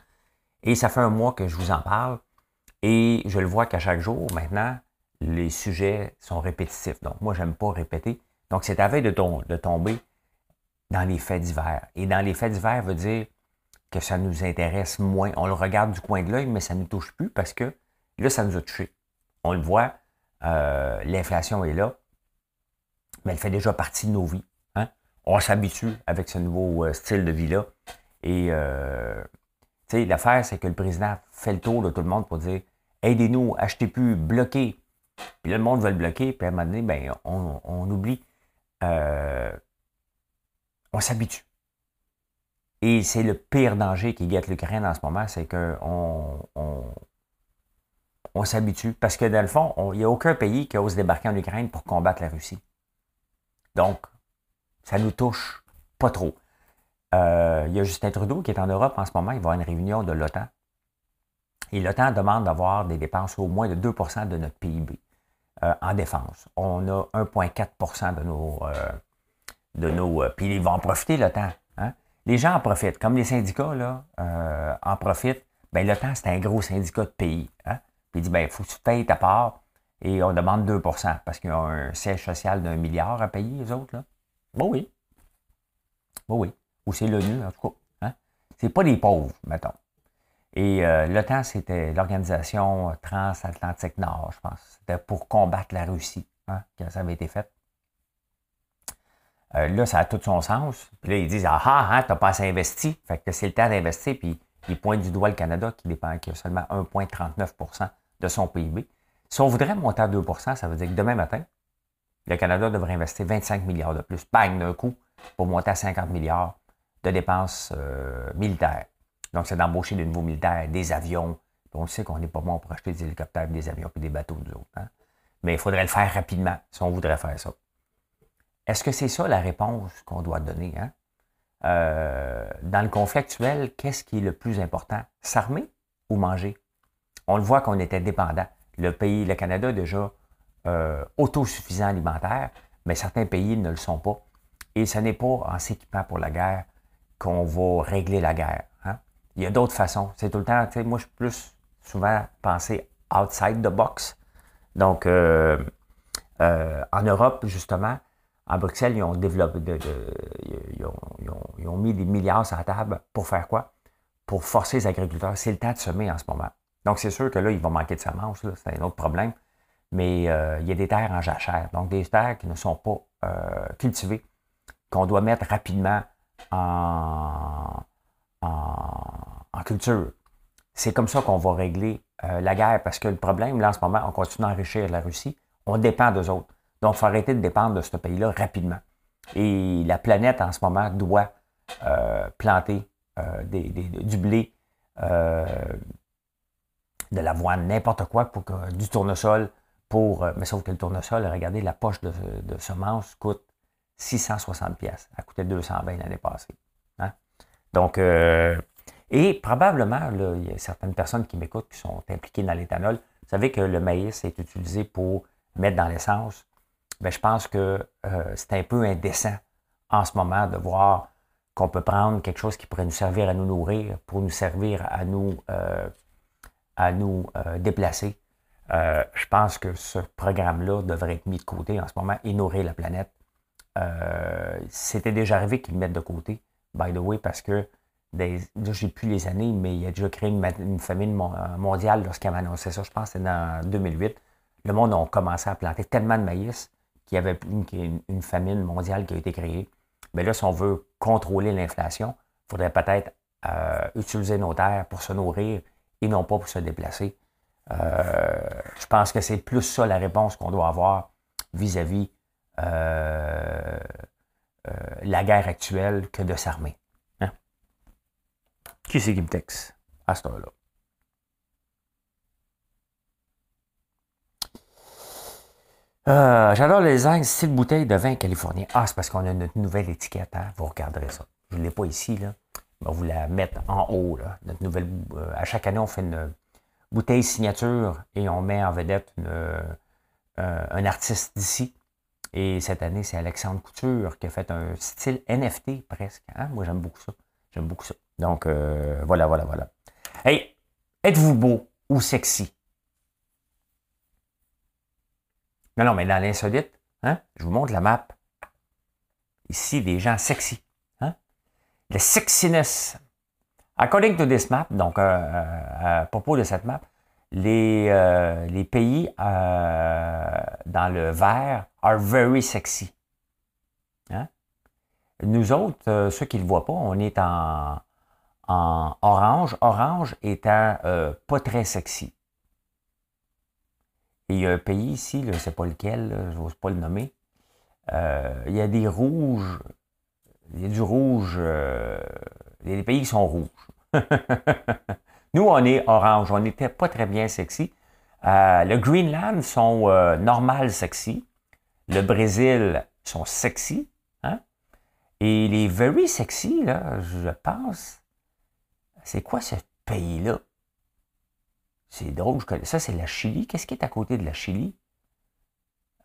Et 0.63 0.73
ça 0.73 0.89
fait 0.89 1.01
un 1.01 1.11
mois 1.11 1.33
que 1.33 1.47
je 1.47 1.55
vous 1.55 1.69
en 1.69 1.81
parle. 1.81 2.17
Et 2.81 3.21
je 3.25 3.39
le 3.39 3.45
vois 3.45 3.67
qu'à 3.67 3.77
chaque 3.77 3.99
jour, 3.99 4.25
maintenant, 4.33 4.79
les 5.21 5.51
sujets 5.51 6.15
sont 6.19 6.39
répétitifs. 6.39 7.01
Donc, 7.03 7.21
moi, 7.21 7.35
j'aime 7.35 7.53
pas 7.53 7.71
répéter. 7.71 8.19
Donc, 8.49 8.63
c'est 8.63 8.79
à 8.79 8.87
veille 8.87 9.03
de, 9.03 9.11
de 9.11 9.57
tomber 9.57 9.99
dans 10.89 11.07
les 11.07 11.19
faits 11.19 11.43
divers. 11.43 11.85
Et 11.95 12.07
dans 12.07 12.25
les 12.25 12.33
faits 12.33 12.53
divers 12.53 12.81
veut 12.81 12.95
dire 12.95 13.27
que 13.91 13.99
ça 13.99 14.17
nous 14.17 14.43
intéresse 14.43 14.97
moins. 14.97 15.31
On 15.37 15.45
le 15.45 15.53
regarde 15.53 15.91
du 15.91 16.01
coin 16.01 16.23
de 16.23 16.31
l'œil, 16.31 16.47
mais 16.47 16.59
ça 16.59 16.73
ne 16.73 16.81
nous 16.81 16.87
touche 16.87 17.11
plus 17.11 17.29
parce 17.29 17.53
que 17.53 17.71
là, 18.23 18.29
ça 18.29 18.43
nous 18.43 18.57
a 18.57 18.61
touché. 18.61 18.93
On 19.43 19.53
le 19.53 19.61
voit, 19.61 19.95
euh, 20.43 21.03
l'inflation 21.05 21.63
est 21.63 21.73
là, 21.73 21.95
mais 23.25 23.33
elle 23.33 23.37
fait 23.37 23.49
déjà 23.49 23.73
partie 23.73 24.07
de 24.07 24.11
nos 24.11 24.25
vies 24.25 24.43
on 25.27 25.39
s'habitue 25.41 25.93
avec 26.07 26.29
ce 26.29 26.37
nouveau 26.37 26.85
euh, 26.85 26.93
style 26.93 27.25
de 27.25 27.31
vie-là. 27.31 27.65
Et 28.23 28.47
euh, 28.49 29.21
l'affaire, 29.91 30.43
c'est 30.45 30.57
que 30.57 30.67
le 30.67 30.73
président 30.73 31.17
fait 31.31 31.51
le 31.51 31.59
tour 31.59 31.83
de 31.83 31.89
tout 31.89 32.01
le 32.01 32.07
monde 32.07 32.27
pour 32.27 32.37
dire 32.37 32.61
aidez-nous, 33.01 33.53
achetez 33.57 33.87
plus, 33.87 34.15
bloquez. 34.15 34.79
Puis 35.41 35.51
là, 35.51 35.57
le 35.57 35.63
monde 35.63 35.81
veut 35.81 35.89
le 35.89 35.97
bloquer, 35.97 36.31
puis 36.31 36.45
à 36.45 36.47
un 36.47 36.51
moment 36.51 36.65
donné, 36.65 36.81
ben, 36.81 37.13
on, 37.25 37.91
oublie. 37.91 38.23
Euh, 38.83 39.51
on 40.93 41.01
s'habitue. 41.01 41.43
Et 42.81 43.03
c'est 43.03 43.23
le 43.23 43.33
pire 43.33 43.75
danger 43.75 44.13
qui 44.13 44.27
guette 44.27 44.47
l'Ukraine 44.47 44.85
en 44.85 44.93
ce 44.93 44.99
moment, 45.03 45.27
c'est 45.27 45.45
qu'on 45.45 46.47
on, 46.55 46.83
on 48.37 48.45
s'habitue. 48.45 48.93
Parce 48.93 49.17
que 49.17 49.25
dans 49.25 49.41
le 49.41 49.47
fond, 49.47 49.73
il 49.93 49.99
n'y 49.99 50.03
a 50.03 50.09
aucun 50.09 50.35
pays 50.35 50.67
qui 50.67 50.77
ose 50.77 50.95
débarquer 50.95 51.29
en 51.29 51.35
Ukraine 51.35 51.69
pour 51.69 51.83
combattre 51.83 52.21
la 52.21 52.29
Russie. 52.29 52.59
Donc, 53.75 53.99
ça 54.83 54.97
nous 54.99 55.11
touche 55.11 55.63
pas 55.99 56.09
trop. 56.09 56.35
Euh, 57.13 57.65
il 57.67 57.73
y 57.73 57.79
a 57.79 57.83
Justin 57.83 58.11
Trudeau 58.11 58.41
qui 58.41 58.51
est 58.51 58.59
en 58.59 58.67
Europe 58.67 58.93
en 58.97 59.05
ce 59.05 59.11
moment. 59.15 59.31
Il 59.31 59.39
va 59.39 59.51
à 59.51 59.55
une 59.55 59.61
réunion 59.61 60.03
de 60.03 60.11
l'OTAN. 60.11 60.47
Et 61.71 61.79
l'OTAN 61.79 62.11
demande 62.11 62.45
d'avoir 62.45 62.85
des 62.85 62.97
dépenses 62.97 63.37
au 63.37 63.47
moins 63.47 63.67
de 63.67 63.75
2% 63.75 64.27
de 64.27 64.37
notre 64.37 64.55
PIB 64.55 64.99
euh, 65.63 65.73
en 65.81 65.93
défense. 65.93 66.47
On 66.55 66.87
a 66.87 67.03
1,4% 67.13 68.15
de 68.15 68.23
nos. 68.23 68.59
Euh, 68.63 68.91
de 69.75 69.91
nos 69.91 70.23
puis 70.35 70.55
ils 70.55 70.61
vont 70.61 70.71
en 70.71 70.79
profiter, 70.79 71.17
l'OTAN. 71.17 71.49
Hein? 71.77 71.93
Les 72.25 72.37
gens 72.37 72.55
en 72.55 72.59
profitent. 72.59 72.97
Comme 72.97 73.15
les 73.15 73.23
syndicats 73.23 73.75
là, 73.75 74.05
en 74.81 74.97
profitent. 74.97 75.45
Ben, 75.73 75.85
l'OTAN, 75.85 76.15
c'est 76.15 76.29
un 76.29 76.39
gros 76.39 76.61
syndicat 76.61 77.03
de 77.03 77.09
pays. 77.09 77.49
Hein? 77.65 77.79
Il 78.17 78.23
dit 78.23 78.29
ben, 78.29 78.41
il 78.41 78.49
faut 78.49 78.63
que 78.63 78.69
tu 78.69 78.79
payes 78.79 79.05
ta 79.05 79.15
part. 79.15 79.61
Et 80.01 80.21
on 80.21 80.33
demande 80.33 80.65
2 80.65 80.79
parce 80.79 81.39
qu'ils 81.39 81.51
ont 81.51 81.65
un 81.65 81.93
siège 81.93 82.23
social 82.23 82.61
d'un 82.61 82.75
milliard 82.75 83.21
à 83.21 83.27
payer, 83.27 83.63
les 83.63 83.71
autres. 83.71 83.95
Là. 83.95 84.03
Bon, 84.53 84.69
oui. 84.69 84.91
Bon, 86.27 86.39
oui. 86.39 86.53
Ou 86.85 86.93
c'est 86.93 87.07
l'ONU, 87.07 87.43
en 87.43 87.51
tout 87.51 87.69
cas. 87.69 87.75
Hein? 88.07 88.13
C'est 88.57 88.69
pas 88.69 88.83
des 88.83 88.97
pauvres, 88.97 89.33
mettons. 89.45 89.73
Et 90.53 90.85
euh, 90.85 91.07
l'OTAN, 91.07 91.43
c'était 91.43 91.93
l'organisation 91.93 92.95
transatlantique 93.01 93.97
Nord, 93.97 94.31
je 94.33 94.39
pense. 94.39 94.59
C'était 94.79 94.97
pour 94.97 95.27
combattre 95.27 95.73
la 95.73 95.85
Russie, 95.85 96.27
hein, 96.47 96.63
que 96.77 96.89
ça 96.89 97.01
avait 97.01 97.13
été 97.13 97.27
fait. 97.27 97.51
Euh, 99.55 99.67
là, 99.67 99.85
ça 99.85 99.99
a 99.99 100.05
tout 100.05 100.19
son 100.21 100.41
sens. 100.41 100.89
Puis 101.01 101.11
là, 101.11 101.17
ils 101.17 101.27
disent 101.27 101.45
Ah, 101.45 101.61
ah, 101.63 101.89
hein, 101.91 102.03
t'as 102.03 102.15
pas 102.15 102.29
assez 102.29 102.47
investi. 102.47 102.99
Fait 103.07 103.17
que 103.19 103.31
c'est 103.31 103.47
le 103.47 103.53
temps 103.53 103.69
d'investir. 103.69 104.15
Puis 104.19 104.39
ils 104.69 104.79
pointent 104.79 105.01
du 105.01 105.11
doigt 105.11 105.29
le 105.29 105.35
Canada 105.35 105.71
qui 105.71 105.87
dépend, 105.87 106.17
qui 106.19 106.31
a 106.31 106.35
seulement 106.35 106.65
1,39 106.69 107.87
de 108.19 108.27
son 108.27 108.47
PIB. 108.47 108.87
Si 109.29 109.41
on 109.41 109.47
voudrait 109.47 109.75
monter 109.75 110.01
à 110.01 110.07
2% 110.07 110.55
ça 110.55 110.67
veut 110.67 110.75
dire 110.75 110.87
que 110.87 110.93
demain 110.93 111.15
matin, 111.15 111.43
le 112.27 112.35
Canada 112.37 112.69
devrait 112.69 112.93
investir 112.93 113.25
25 113.25 113.65
milliards 113.65 113.93
de 113.93 114.01
plus, 114.01 114.25
bang, 114.31 114.59
d'un 114.59 114.73
coup, 114.73 114.95
pour 115.37 115.47
monter 115.47 115.71
à 115.71 115.75
50 115.75 116.09
milliards 116.09 116.59
de 117.03 117.11
dépenses 117.11 117.73
euh, 117.75 118.31
militaires. 118.35 118.85
Donc, 119.33 119.47
c'est 119.47 119.55
d'embaucher 119.55 119.95
de 119.95 120.03
nouveaux 120.03 120.21
militaires, 120.21 120.67
des 120.67 120.91
avions. 120.91 121.39
On 121.73 121.85
sait 121.85 122.03
qu'on 122.03 122.17
n'est 122.17 122.27
pas 122.27 122.41
bon 122.41 122.57
pour 122.59 122.71
acheter 122.71 122.91
des 122.91 123.03
hélicoptères, 123.03 123.47
des 123.47 123.69
avions 123.69 123.91
et 123.95 123.99
des 123.99 124.09
bateaux, 124.09 124.37
nous 124.43 124.51
autres. 124.51 124.67
Hein. 124.75 124.87
Mais 125.43 125.53
il 125.53 125.59
faudrait 125.59 125.83
le 125.83 125.87
faire 125.87 126.11
rapidement 126.11 126.57
si 126.71 126.81
on 126.81 126.89
voudrait 126.89 127.17
faire 127.17 127.39
ça. 127.39 127.51
est-ce 128.65 128.83
que 128.83 128.91
c'est 128.91 129.07
ça 129.07 129.27
la 129.27 129.39
réponse 129.39 129.91
qu'on 130.03 130.21
doit 130.21 130.39
donner? 130.39 130.73
Hein? 130.77 130.91
Euh, 131.65 132.49
dans 132.63 132.81
le 132.81 132.89
conflit 132.89 133.19
actuel, 133.19 133.73
qu'est-ce 133.75 134.03
qui 134.03 134.17
est 134.17 134.21
le 134.21 134.31
plus 134.31 134.59
important? 134.59 135.01
S'armer 135.21 135.69
ou 136.09 136.17
manger? 136.17 136.57
On 137.27 137.37
le 137.37 137.43
voit 137.43 137.61
qu'on 137.61 137.79
était 137.79 137.99
dépendant. 137.99 138.47
Le 138.77 138.91
pays, 138.91 139.25
le 139.25 139.35
Canada, 139.35 139.71
déjà 139.71 140.11
euh, 140.65 141.03
autosuffisant 141.17 141.87
alimentaire, 141.87 142.49
mais 142.85 142.95
certains 142.95 143.25
pays 143.25 143.57
ne 143.57 143.69
le 143.69 143.75
sont 143.75 143.99
pas. 143.99 144.19
Et 144.75 144.85
ce 144.85 144.99
n'est 144.99 145.13
pas 145.13 145.25
en 145.25 145.59
s'équipant 145.59 146.03
pour 146.03 146.19
la 146.19 146.29
guerre 146.29 146.65
qu'on 147.19 147.43
va 147.43 147.83
régler 147.83 148.21
la 148.21 148.33
guerre. 148.33 148.63
Hein? 148.85 148.97
Il 149.35 149.43
y 149.43 149.45
a 149.45 149.49
d'autres 149.49 149.73
façons. 149.73 150.11
C'est 150.15 150.29
tout 150.29 150.39
le 150.39 150.45
temps, 150.45 150.67
moi, 150.85 150.99
je 150.99 151.03
suis 151.03 151.13
plus 151.15 151.55
souvent 151.81 152.25
pensé 152.41 152.89
outside 153.13 153.61
the 153.61 153.69
box. 153.69 154.17
Donc, 154.75 155.05
euh, 155.05 155.57
euh, 156.41 156.83
en 156.91 157.01
Europe, 157.01 157.45
justement, 157.45 157.97
à 158.45 158.57
Bruxelles, 158.57 158.95
ils 158.95 159.03
ont 159.03 159.13
développé, 159.13 159.59
ils, 160.77 161.67
ont, 161.67 161.77
mis 161.77 161.93
des 161.93 162.05
milliards 162.05 162.45
sur 162.45 162.57
la 162.57 162.63
table 162.63 163.01
pour 163.11 163.27
faire 163.27 163.47
quoi? 163.47 163.73
Pour 164.25 164.43
forcer 164.43 164.77
les 164.77 164.87
agriculteurs. 164.87 165.37
C'est 165.37 165.51
le 165.51 165.57
temps 165.57 165.73
de 165.73 165.77
semer 165.77 166.11
en 166.11 166.17
ce 166.17 166.23
moment. 166.27 166.49
Donc, 166.87 166.99
c'est 166.99 167.11
sûr 167.11 167.29
que 167.29 167.39
là, 167.39 167.51
il 167.51 167.59
va 167.59 167.69
manquer 167.69 167.95
de 167.95 167.99
semences, 167.99 168.45
c'est 168.55 168.79
un 168.79 168.81
autre 168.81 168.95
problème. 168.95 169.33
Mais 169.91 170.29
euh, 170.29 170.59
il 170.61 170.67
y 170.67 170.71
a 170.71 170.75
des 170.75 170.87
terres 170.87 171.11
en 171.11 171.21
jachère, 171.21 171.67
donc 171.73 171.89
des 171.89 172.05
terres 172.05 172.37
qui 172.37 172.47
ne 172.47 172.55
sont 172.55 172.75
pas 172.75 172.97
cultivées, 173.77 174.23
qu'on 174.89 175.05
doit 175.05 175.19
mettre 175.19 175.45
rapidement 175.49 176.01
en, 176.49 177.83
en 178.41 179.63
culture. 179.65 180.11
C'est 180.73 180.93
comme 180.93 181.09
ça 181.09 181.21
qu'on 181.21 181.37
va 181.37 181.55
régler 181.55 182.01
euh, 182.23 182.39
la 182.39 182.55
guerre, 182.55 182.81
parce 182.83 182.99
que 182.99 183.09
le 183.09 183.17
problème, 183.17 183.59
là, 183.59 183.69
en 183.69 183.73
ce 183.73 183.79
moment, 183.81 184.01
on 184.07 184.11
continue 184.11 184.47
d'enrichir 184.47 184.87
la 184.89 185.01
Russie, 185.01 185.35
on 185.65 185.77
dépend 185.77 186.11
d'eux 186.11 186.29
autres. 186.29 186.53
Donc, 186.81 186.95
il 186.95 186.97
faut 186.99 187.05
arrêter 187.07 187.33
de 187.33 187.41
dépendre 187.41 187.75
de 187.75 187.81
ce 187.81 187.97
pays-là 187.97 188.31
rapidement. 188.31 188.79
Et 189.35 189.83
la 189.85 189.97
planète, 189.97 190.39
en 190.39 190.51
ce 190.53 190.59
moment, 190.63 190.89
doit 190.89 191.33
euh, 191.83 192.29
planter 192.37 192.87
euh, 193.19 193.43
du 193.43 194.17
blé, 194.17 194.53
de 197.11 197.21
l'avoine, 197.21 197.67
n'importe 197.67 198.05
quoi, 198.05 198.25
pour 198.25 198.43
du 198.73 198.89
tournesol, 198.89 199.49
pour, 199.89 200.25
mais 200.35 200.45
sauf 200.45 200.63
que 200.63 200.71
le 200.71 200.77
tournesol, 200.77 201.25
regardez, 201.25 201.61
la 201.61 201.73
poche 201.73 202.01
de, 202.01 202.11
semences 202.59 203.15
coûte 203.15 203.41
660 203.97 204.77
pièces. 204.77 205.09
Elle 205.17 205.23
coûtait 205.25 205.45
220 205.45 205.97
l'année 205.97 206.17
passée. 206.17 206.55
Hein. 206.99 207.11
Donc, 207.73 207.97
et 209.09 209.33
probablement, 209.35 210.09
il 210.35 210.49
y 210.49 210.53
a 210.53 210.57
certaines 210.57 210.93
personnes 210.93 211.25
qui 211.25 211.37
m'écoutent 211.37 211.69
qui 211.69 211.77
sont 211.77 212.03
impliquées 212.09 212.43
dans 212.43 212.53
l'éthanol. 212.53 212.95
Vous 212.95 213.29
savez 213.29 213.51
que 213.51 213.61
le 213.61 213.79
maïs 213.79 214.23
est 214.25 214.37
utilisé 214.37 214.83
pour 214.83 215.23
mettre 215.55 215.77
dans 215.77 215.87
l'essence. 215.87 216.45
mais 216.99 217.05
ben, 217.05 217.11
je 217.11 217.19
pense 217.19 217.47
que 217.47 217.87
euh, 218.05 218.23
c'est 218.35 218.53
un 218.53 218.63
peu 218.63 218.83
indécent 218.83 219.35
en 219.89 220.03
ce 220.03 220.17
moment 220.17 220.47
de 220.47 220.57
voir 220.57 221.09
qu'on 221.55 221.69
peut 221.69 221.81
prendre 221.81 222.21
quelque 222.21 222.37
chose 222.37 222.57
qui 222.57 222.67
pourrait 222.67 222.85
nous 222.85 222.91
servir 222.91 223.29
à 223.29 223.33
nous 223.33 223.45
nourrir 223.45 223.97
pour 224.05 224.21
nous 224.21 224.29
servir 224.29 224.85
à 224.89 225.05
nous, 225.05 225.41
euh, 225.49 225.89
à 226.77 226.93
nous 226.93 227.29
euh, 227.35 227.59
déplacer. 227.59 228.17
je 228.69 229.27
pense 229.29 229.57
que 229.57 229.73
ce 229.73 229.99
programme-là 230.15 230.81
devrait 230.83 231.15
être 231.15 231.25
mis 231.25 231.37
de 231.37 231.43
côté 231.43 231.79
en 231.79 231.87
ce 231.87 231.93
moment 231.95 232.17
et 232.23 232.33
nourrir 232.33 232.63
la 232.63 232.73
planète. 232.73 233.11
C'était 234.69 235.11
déjà 235.11 235.37
arrivé 235.37 235.61
qu'ils 235.61 235.75
le 235.75 235.79
mettent 235.79 235.93
de 235.93 235.99
côté, 235.99 236.41
by 236.73 236.91
the 236.93 236.97
way, 236.97 237.17
parce 237.17 237.41
que 237.41 237.67
des, 238.13 238.39
là, 238.55 238.71
j'ai 238.71 238.87
plus 238.87 239.09
les 239.09 239.27
années, 239.27 239.51
mais 239.51 239.75
il 239.75 239.85
a 239.85 239.91
déjà 239.91 240.09
créé 240.09 240.29
une, 240.29 240.79
famine 240.79 241.19
euh, 241.19 241.57
mondiale 241.57 242.03
lorsqu'il 242.03 242.29
avait 242.29 242.39
annoncé 242.39 242.71
ça. 242.71 242.83
Je 242.83 242.91
pense 242.91 243.11
que 243.11 243.19
c'était 243.19 243.29
en 243.29 243.61
2008. 243.65 244.15
Le 244.65 244.73
monde 244.73 244.93
a 244.93 245.05
commencé 245.05 245.49
à 245.49 245.55
planter 245.55 245.83
tellement 245.83 246.17
de 246.17 246.23
maïs 246.23 246.71
qu'il 247.05 247.15
y 247.15 247.19
avait 247.19 247.39
une, 247.49 248.21
famine 248.21 248.63
mondiale 248.63 249.05
qui 249.05 249.13
a 249.13 249.17
été 249.17 249.31
créée. 249.31 249.69
Mais 250.13 250.23
là, 250.23 250.33
si 250.33 250.43
on 250.43 250.51
veut 250.51 250.85
contrôler 250.99 251.51
l'inflation, 251.51 252.15
il 252.47 252.51
faudrait 252.51 252.71
peut-être 252.71 253.13
euh, 253.45 253.87
utiliser 253.95 254.37
nos 254.37 254.53
terres 254.53 254.85
pour 254.87 255.01
se 255.01 255.13
nourrir 255.13 255.61
et 256.01 256.07
non 256.07 256.23
pas 256.23 256.37
pour 256.37 256.47
se 256.47 256.59
déplacer. 256.59 257.17
Euh, 257.71 258.49
je 258.79 258.85
pense 258.87 259.11
que 259.11 259.21
c'est 259.21 259.37
plus 259.37 259.61
ça 259.61 259.85
la 259.85 259.97
réponse 259.97 260.35
qu'on 260.35 260.51
doit 260.51 260.67
avoir 260.67 261.11
vis-à-vis 261.53 262.11
la 262.57 263.79
guerre 265.23 265.47
actuelle 265.47 266.09
que 266.09 266.23
de 266.23 266.35
s'armer. 266.35 266.77
Qui 268.87 269.01
c'est 269.01 269.13
qui 269.13 269.21
me 269.21 269.27
texte 269.27 269.75
à 270.07 270.15
ce 270.15 270.23
temps-là? 270.23 270.47
Euh, 276.07 276.55
j'adore 276.55 276.79
les 276.79 277.05
angles 277.05 277.25
style 277.25 277.53
bouteille 277.53 277.85
de 277.85 277.95
vin 277.95 278.15
californien. 278.15 278.65
Ah, 278.73 278.87
c'est 278.87 278.95
parce 278.95 279.09
qu'on 279.09 279.25
a 279.25 279.33
notre 279.33 279.57
nouvelle 279.57 279.89
étiquette. 279.89 280.33
Hein? 280.37 280.53
Vous 280.55 280.65
regarderez 280.65 281.09
ça. 281.09 281.25
Je 281.51 281.57
ne 281.57 281.63
l'ai 281.63 281.71
pas 281.71 281.83
ici. 281.83 282.15
Là. 282.15 282.33
On 282.81 282.85
va 282.85 282.91
vous 282.91 283.03
la 283.03 283.27
mettre 283.27 283.61
en 283.67 283.87
haut. 283.89 284.17
Là. 284.17 284.39
Notre 284.45 284.63
nouvelle, 284.63 284.87
euh, 285.13 285.31
à 285.35 285.45
chaque 285.45 285.67
année, 285.67 285.79
on 285.79 285.87
fait 285.87 286.01
une 286.01 286.33
bouteille 286.91 287.23
signature 287.23 288.03
et 288.15 288.29
on 288.29 288.41
met 288.41 288.63
en 288.63 288.71
vedette 288.71 289.13
euh, 289.19 289.61
un 290.37 290.85
artiste 290.85 291.37
d'ici. 291.37 291.73
Et 292.33 292.59
cette 292.61 292.83
année, 292.83 293.03
c'est 293.03 293.17
Alexandre 293.17 293.61
Couture 293.61 294.19
qui 294.19 294.27
a 294.27 294.29
fait 294.29 294.51
un 294.51 294.75
style 294.75 295.23
NFT 295.27 295.87
presque. 295.87 296.23
Hein? 296.35 296.47
Moi, 296.49 296.65
j'aime 296.65 296.79
beaucoup 296.79 297.01
ça. 297.01 297.13
J'aime 297.51 297.67
beaucoup 297.67 297.85
ça. 297.85 297.95
Donc, 298.19 298.45
euh, 298.45 299.01
voilà, 299.05 299.27
voilà, 299.27 299.45
voilà. 299.45 299.71
Hey, 300.25 300.55
êtes-vous 301.03 301.33
beau 301.33 301.69
ou 301.89 302.01
sexy? 302.01 302.53
Non, 305.77 305.85
non, 305.85 305.93
mais 305.93 306.05
dans 306.05 306.21
l'insolite, 306.21 306.71
hein, 307.03 307.19
je 307.37 307.43
vous 307.43 307.51
montre 307.51 307.71
la 307.71 307.81
map. 307.81 308.07
Ici, 309.49 309.81
des 309.81 309.99
gens 309.99 310.17
sexy. 310.17 310.61
Le 311.89 311.99
sexiness. 311.99 312.97
According 313.77 314.17
to 314.17 314.25
this 314.25 314.49
map, 314.49 314.67
donc 314.71 314.97
euh, 314.97 315.01
euh, 315.01 316.01
à 316.01 316.05
propos 316.05 316.35
de 316.37 316.43
cette 316.43 316.65
map, 316.65 316.81
les, 317.31 317.89
les 318.49 318.63
pays 318.63 319.09
dans 319.17 320.93
le 320.93 321.11
vert 321.11 321.65
are 321.81 321.97
very 321.99 322.41
sexy. 322.41 322.93
Hein? 324.09 324.27
Nous 325.23 325.51
autres, 325.51 326.09
ceux 326.09 326.25
qui 326.25 326.37
ne 326.37 326.43
le 326.43 326.47
voient 326.47 326.65
pas, 326.65 326.73
on 326.73 326.97
est 326.99 327.17
en, 327.17 327.79
en 328.47 328.95
orange, 329.01 329.57
orange 329.61 330.15
étant 330.23 330.77
euh, 330.85 331.13
pas 331.27 331.39
très 331.39 331.63
sexy. 331.63 332.13
Et 334.29 334.35
il 334.35 334.39
y 334.41 334.47
a 334.47 334.51
un 334.51 334.57
pays 334.57 334.91
ici, 334.91 335.23
je 335.23 335.31
ne 335.31 335.37
sais 335.37 335.51
pas 335.51 335.65
lequel, 335.65 336.31
je 336.31 336.37
n'ose 336.37 336.55
pas 336.55 336.69
le 336.69 336.75
nommer, 336.75 337.13
euh, 337.93 338.43
il 338.47 338.55
y 338.55 338.61
a 338.61 338.67
des 338.67 338.87
rouges, 338.87 339.59
il 340.53 340.61
y 340.61 340.65
a 340.65 340.69
du 340.69 340.81
rouge, 340.81 341.35
euh, 341.37 341.99
il 342.63 342.71
y 342.71 342.73
a 342.73 342.77
des 342.77 342.83
pays 342.83 342.99
qui 342.99 343.05
sont 343.05 343.25
rouges. 343.27 343.47
Nous, 345.33 345.43
on 345.43 345.63
est 345.65 345.83
orange, 345.87 346.31
on 346.31 346.39
n'était 346.39 346.69
pas 346.69 346.89
très 346.89 347.05
bien 347.05 347.27
sexy. 347.27 347.71
le 348.23 348.75
Greenland 348.77 349.41
sont 349.41 349.87
normal 350.17 350.71
sexy. 350.71 351.25
Le 351.89 352.01
Brésil 352.01 352.85
sont 353.03 353.25
sexy. 353.25 353.89
Hein? 354.23 354.39
Et 355.19 355.47
les 355.47 355.67
very 355.67 356.07
sexy, 356.07 356.63
là, 356.63 356.99
je 357.01 357.29
pense, 357.29 358.01
c'est 359.03 359.21
quoi 359.21 359.41
ce 359.41 359.55
pays-là? 359.85 360.39
C'est 361.89 362.11
drôle, 362.11 362.41
ça 362.63 362.79
c'est 362.79 362.93
la 362.93 363.05
Chili. 363.05 363.47
Qu'est-ce 363.47 363.65
qui 363.65 363.73
est 363.73 363.83
à 363.83 363.87
côté 363.87 364.17
de 364.17 364.25
la 364.25 364.33
Chili? 364.33 364.75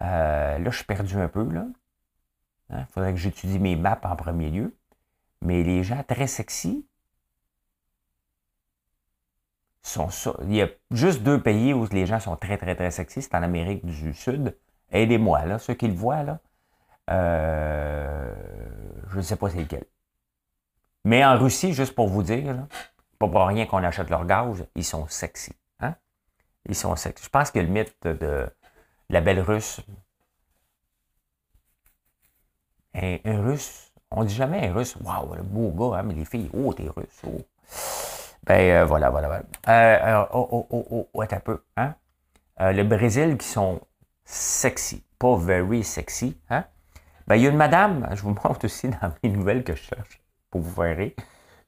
Euh, 0.02 0.58
là, 0.58 0.70
je 0.70 0.76
suis 0.76 0.84
perdu 0.84 1.16
un 1.16 1.28
peu, 1.28 1.44
là. 1.52 1.66
Il 2.70 2.76
hein, 2.76 2.86
faudrait 2.90 3.12
que 3.12 3.18
j'étudie 3.18 3.58
mes 3.58 3.76
maps 3.76 4.00
en 4.04 4.16
premier 4.16 4.50
lieu. 4.50 4.74
Mais 5.42 5.62
les 5.62 5.82
gens 5.82 6.02
très 6.04 6.26
sexy 6.26 6.86
sont 9.82 10.10
ça. 10.10 10.34
Il 10.42 10.54
y 10.54 10.62
a 10.62 10.68
juste 10.90 11.22
deux 11.22 11.42
pays 11.42 11.74
où 11.74 11.86
les 11.90 12.06
gens 12.06 12.20
sont 12.20 12.36
très, 12.36 12.56
très, 12.56 12.76
très 12.76 12.90
sexy. 12.90 13.22
C'est 13.22 13.34
en 13.34 13.42
Amérique 13.42 13.84
du 13.84 14.14
Sud. 14.14 14.56
Aidez-moi, 14.90 15.58
ceux 15.58 15.74
qui 15.74 15.88
le 15.88 15.94
voient, 15.94 16.22
là. 16.22 16.40
Euh, 17.10 18.34
je 19.08 19.16
ne 19.16 19.22
sais 19.22 19.36
pas 19.36 19.50
c'est 19.50 19.58
lequel. 19.58 19.84
Mais 21.04 21.24
en 21.24 21.36
Russie, 21.36 21.72
juste 21.72 21.94
pour 21.94 22.08
vous 22.08 22.22
dire, 22.22 22.54
là, 22.54 22.68
pas 23.18 23.28
pour 23.28 23.46
rien 23.46 23.66
qu'on 23.66 23.82
achète 23.82 24.08
leur 24.08 24.24
gaz, 24.24 24.64
ils 24.76 24.84
sont 24.84 25.08
sexy. 25.08 25.52
Hein? 25.80 25.96
Ils 26.68 26.76
sont 26.76 26.94
sexy. 26.94 27.24
Je 27.24 27.30
pense 27.30 27.50
que 27.50 27.58
le 27.58 27.66
mythe 27.66 27.96
de 28.06 28.48
la 29.10 29.20
belle 29.20 29.40
russe. 29.40 29.80
Un, 32.94 33.18
russe, 33.42 33.90
on 34.10 34.24
dit 34.24 34.34
jamais 34.34 34.68
un 34.68 34.74
russe, 34.74 34.96
waouh, 35.02 35.34
le 35.34 35.42
beau 35.42 35.70
gars, 35.70 35.98
hein, 35.98 36.02
mais 36.02 36.14
les 36.14 36.24
filles, 36.24 36.50
oh, 36.52 36.72
t'es 36.74 36.88
russe, 36.94 37.22
oh. 37.26 37.40
Ben 38.44 38.82
euh, 38.82 38.84
voilà, 38.84 39.10
voilà, 39.10 39.28
voilà. 39.28 39.44
Euh, 39.68 40.26
oh, 40.32 40.48
oh, 40.50 40.66
oh, 40.70 40.86
oh, 40.90 41.08
oh, 41.14 41.22
un 41.22 41.40
peu, 41.40 41.62
hein? 41.76 41.94
Euh, 42.60 42.72
le 42.72 42.84
Brésil 42.84 43.38
qui 43.38 43.46
sont 43.46 43.80
sexy, 44.24 45.04
pas 45.18 45.36
very 45.36 45.84
sexy, 45.84 46.36
hein? 46.50 46.64
Ben, 47.26 47.36
il 47.36 47.42
y 47.42 47.46
a 47.46 47.50
une 47.50 47.56
madame, 47.56 48.08
je 48.12 48.22
vous 48.22 48.30
montre 48.44 48.64
aussi 48.64 48.88
dans 48.88 49.12
mes 49.22 49.30
nouvelles 49.30 49.64
que 49.64 49.74
je 49.74 49.82
cherche 49.82 50.20
pour 50.50 50.60
vous 50.60 50.82
faire 50.82 50.96
rire. 50.96 51.12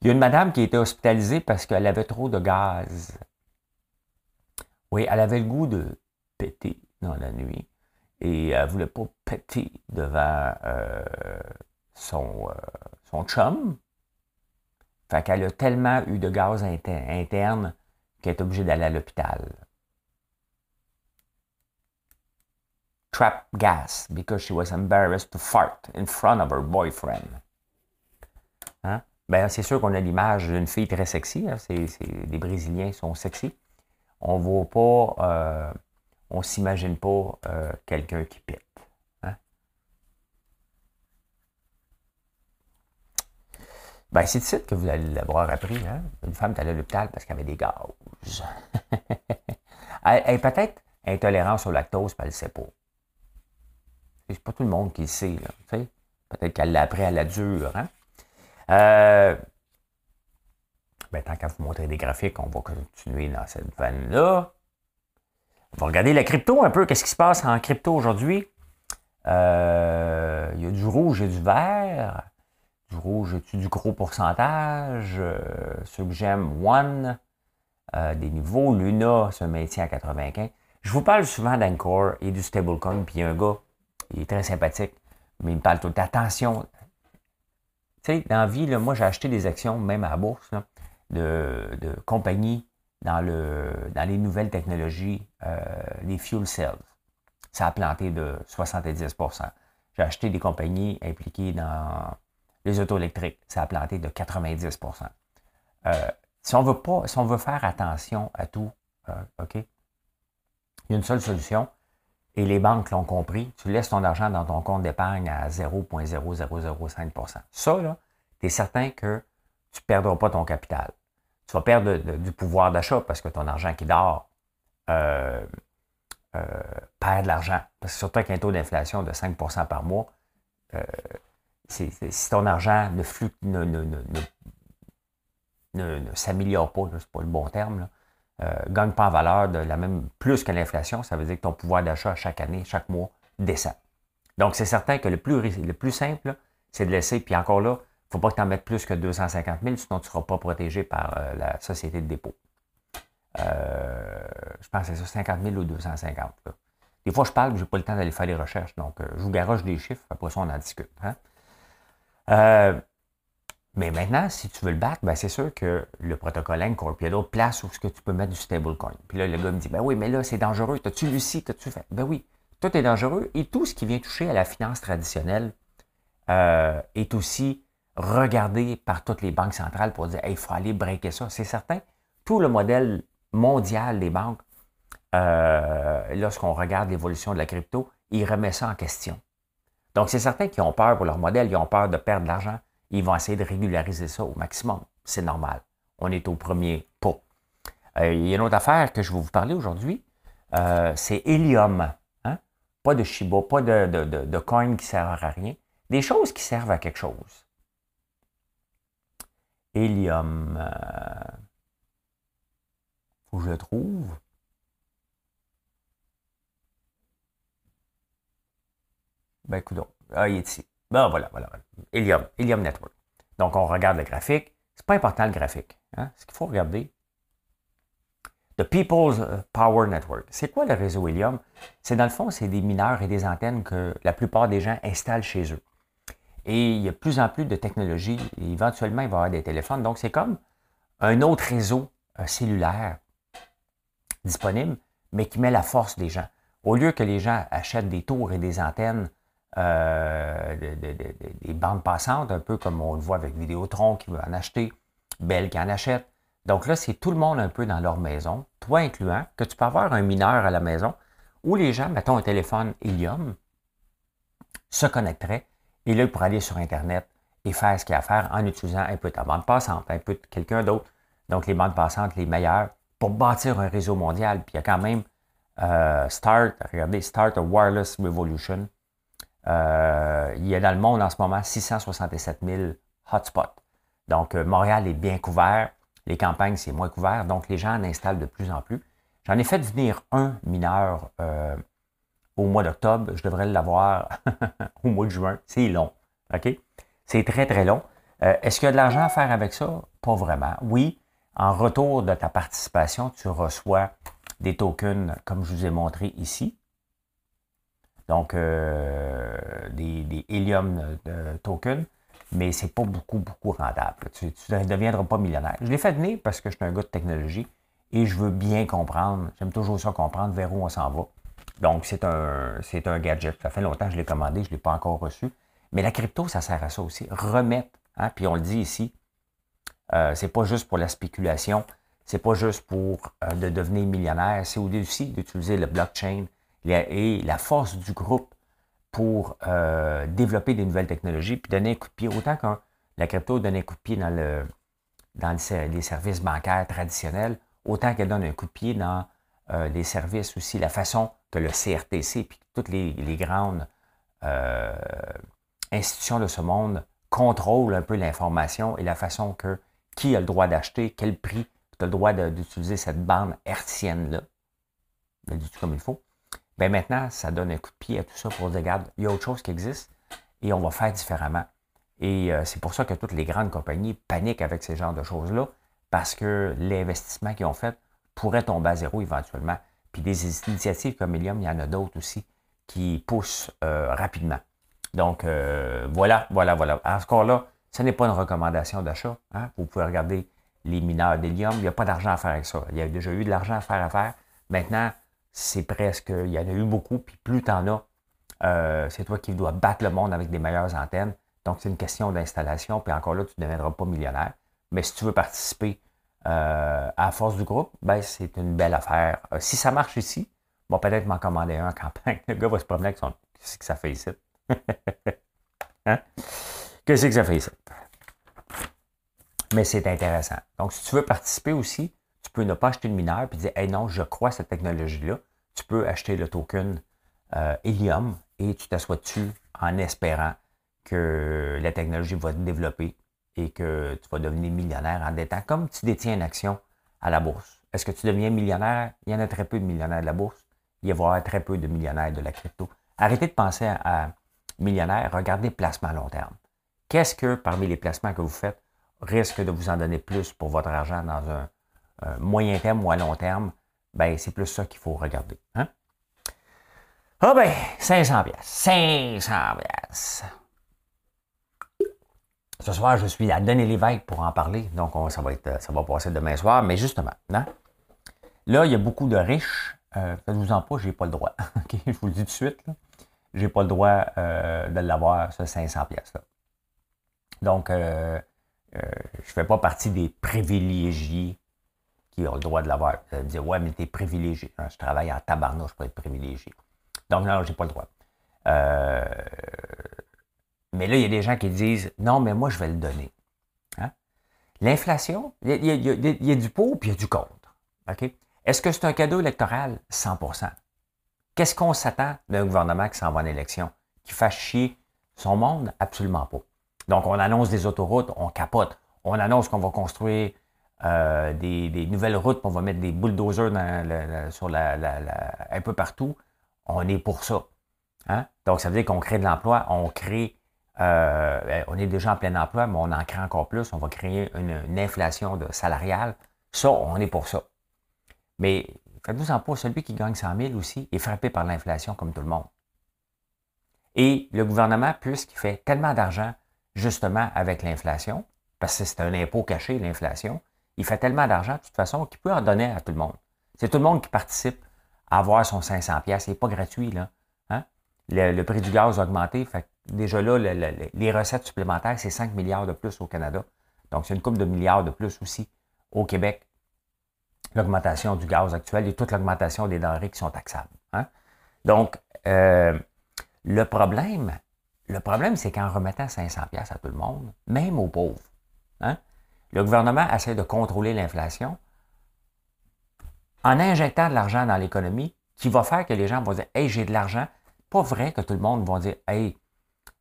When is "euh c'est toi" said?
398.45-399.19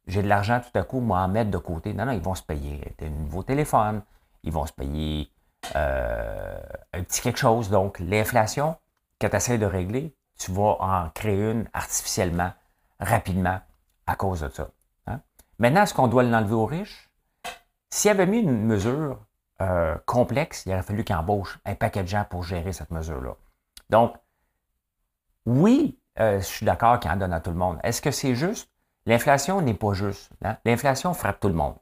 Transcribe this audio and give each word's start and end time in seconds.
j'ai 0.07 0.23
de 0.23 0.29
l'argent 0.29 0.61
tout 0.61 0.79
à 0.79 0.83
coup, 0.83 1.01
moi, 1.01 1.21
en 1.21 1.29
mettre 1.29 1.51
de 1.51 1.59
côté. 1.59 1.93
Non, 1.93 2.07
non, 2.07 2.13
ils 2.13 2.23
vont 2.23 2.35
se 2.35 2.43
payer 2.43 2.95
un 3.03 3.11
nouveau 3.11 3.43
téléphone, 3.43 4.03
ils 4.43 4.53
vont 4.53 4.67
se 4.67 4.73
payer 4.73 5.31
euh, 5.77 6.59
un 6.93 7.03
petit 7.03 7.21
quelque 7.21 7.39
chose. 7.39 7.71
Donc, 7.71 7.99
l'inflation 8.01 8.77
que 9.19 9.27
tu 9.27 9.37
essaies 9.37 9.59
de 9.59 9.67
régler, 9.67 10.15
tu 10.39 10.51
vas 10.51 10.77
en 10.81 11.11
créer 11.11 11.51
une 11.51 11.69
artificiellement, 11.73 12.53
rapidement, 12.99 13.61
à 14.07 14.17
cause 14.17 14.41
de 14.41 14.49
ça. 14.49 14.69
Hein. 15.07 15.21
Maintenant, 15.59 15.83
est-ce 15.83 15.95
qu'on 15.95 16.09
doit 16.09 16.23
l'enlever 16.23 16.55
aux 16.55 16.67
riches? 16.67 17.11
S'il 17.91 18.11
avait 18.11 18.27
mis 18.27 18.41
une 18.41 18.65
mesure 18.65 19.25
euh, 19.63 19.97
complexe, 20.07 20.65
il 20.67 20.73
aurait 20.73 20.83
fallu 20.83 21.05
qu'il 21.05 21.15
embauche 21.15 21.59
un 21.65 21.75
paquet 21.75 22.03
de 22.03 22.09
gens 22.09 22.25
pour 22.29 22.43
gérer 22.43 22.73
cette 22.73 22.91
mesure-là. 22.91 23.37
Donc, 23.91 24.17
oui, 25.47 25.99
euh, 26.19 26.41
je 26.41 26.45
suis 26.45 26.67
d'accord 26.67 26.99
qu'il 27.01 27.11
en 27.11 27.17
donne 27.17 27.33
à 27.33 27.41
tout 27.41 27.51
le 27.51 27.57
monde. 27.57 27.79
Est-ce 27.83 28.03
que 28.03 28.11
c'est 28.11 28.35
juste? 28.35 28.69
L'inflation 29.07 29.61
n'est 29.61 29.75
pas 29.75 29.93
juste. 29.93 30.31
Hein? 30.43 30.57
L'inflation 30.65 31.15
frappe 31.15 31.41
tout 31.41 31.49
le 31.49 31.55
monde. 31.55 31.77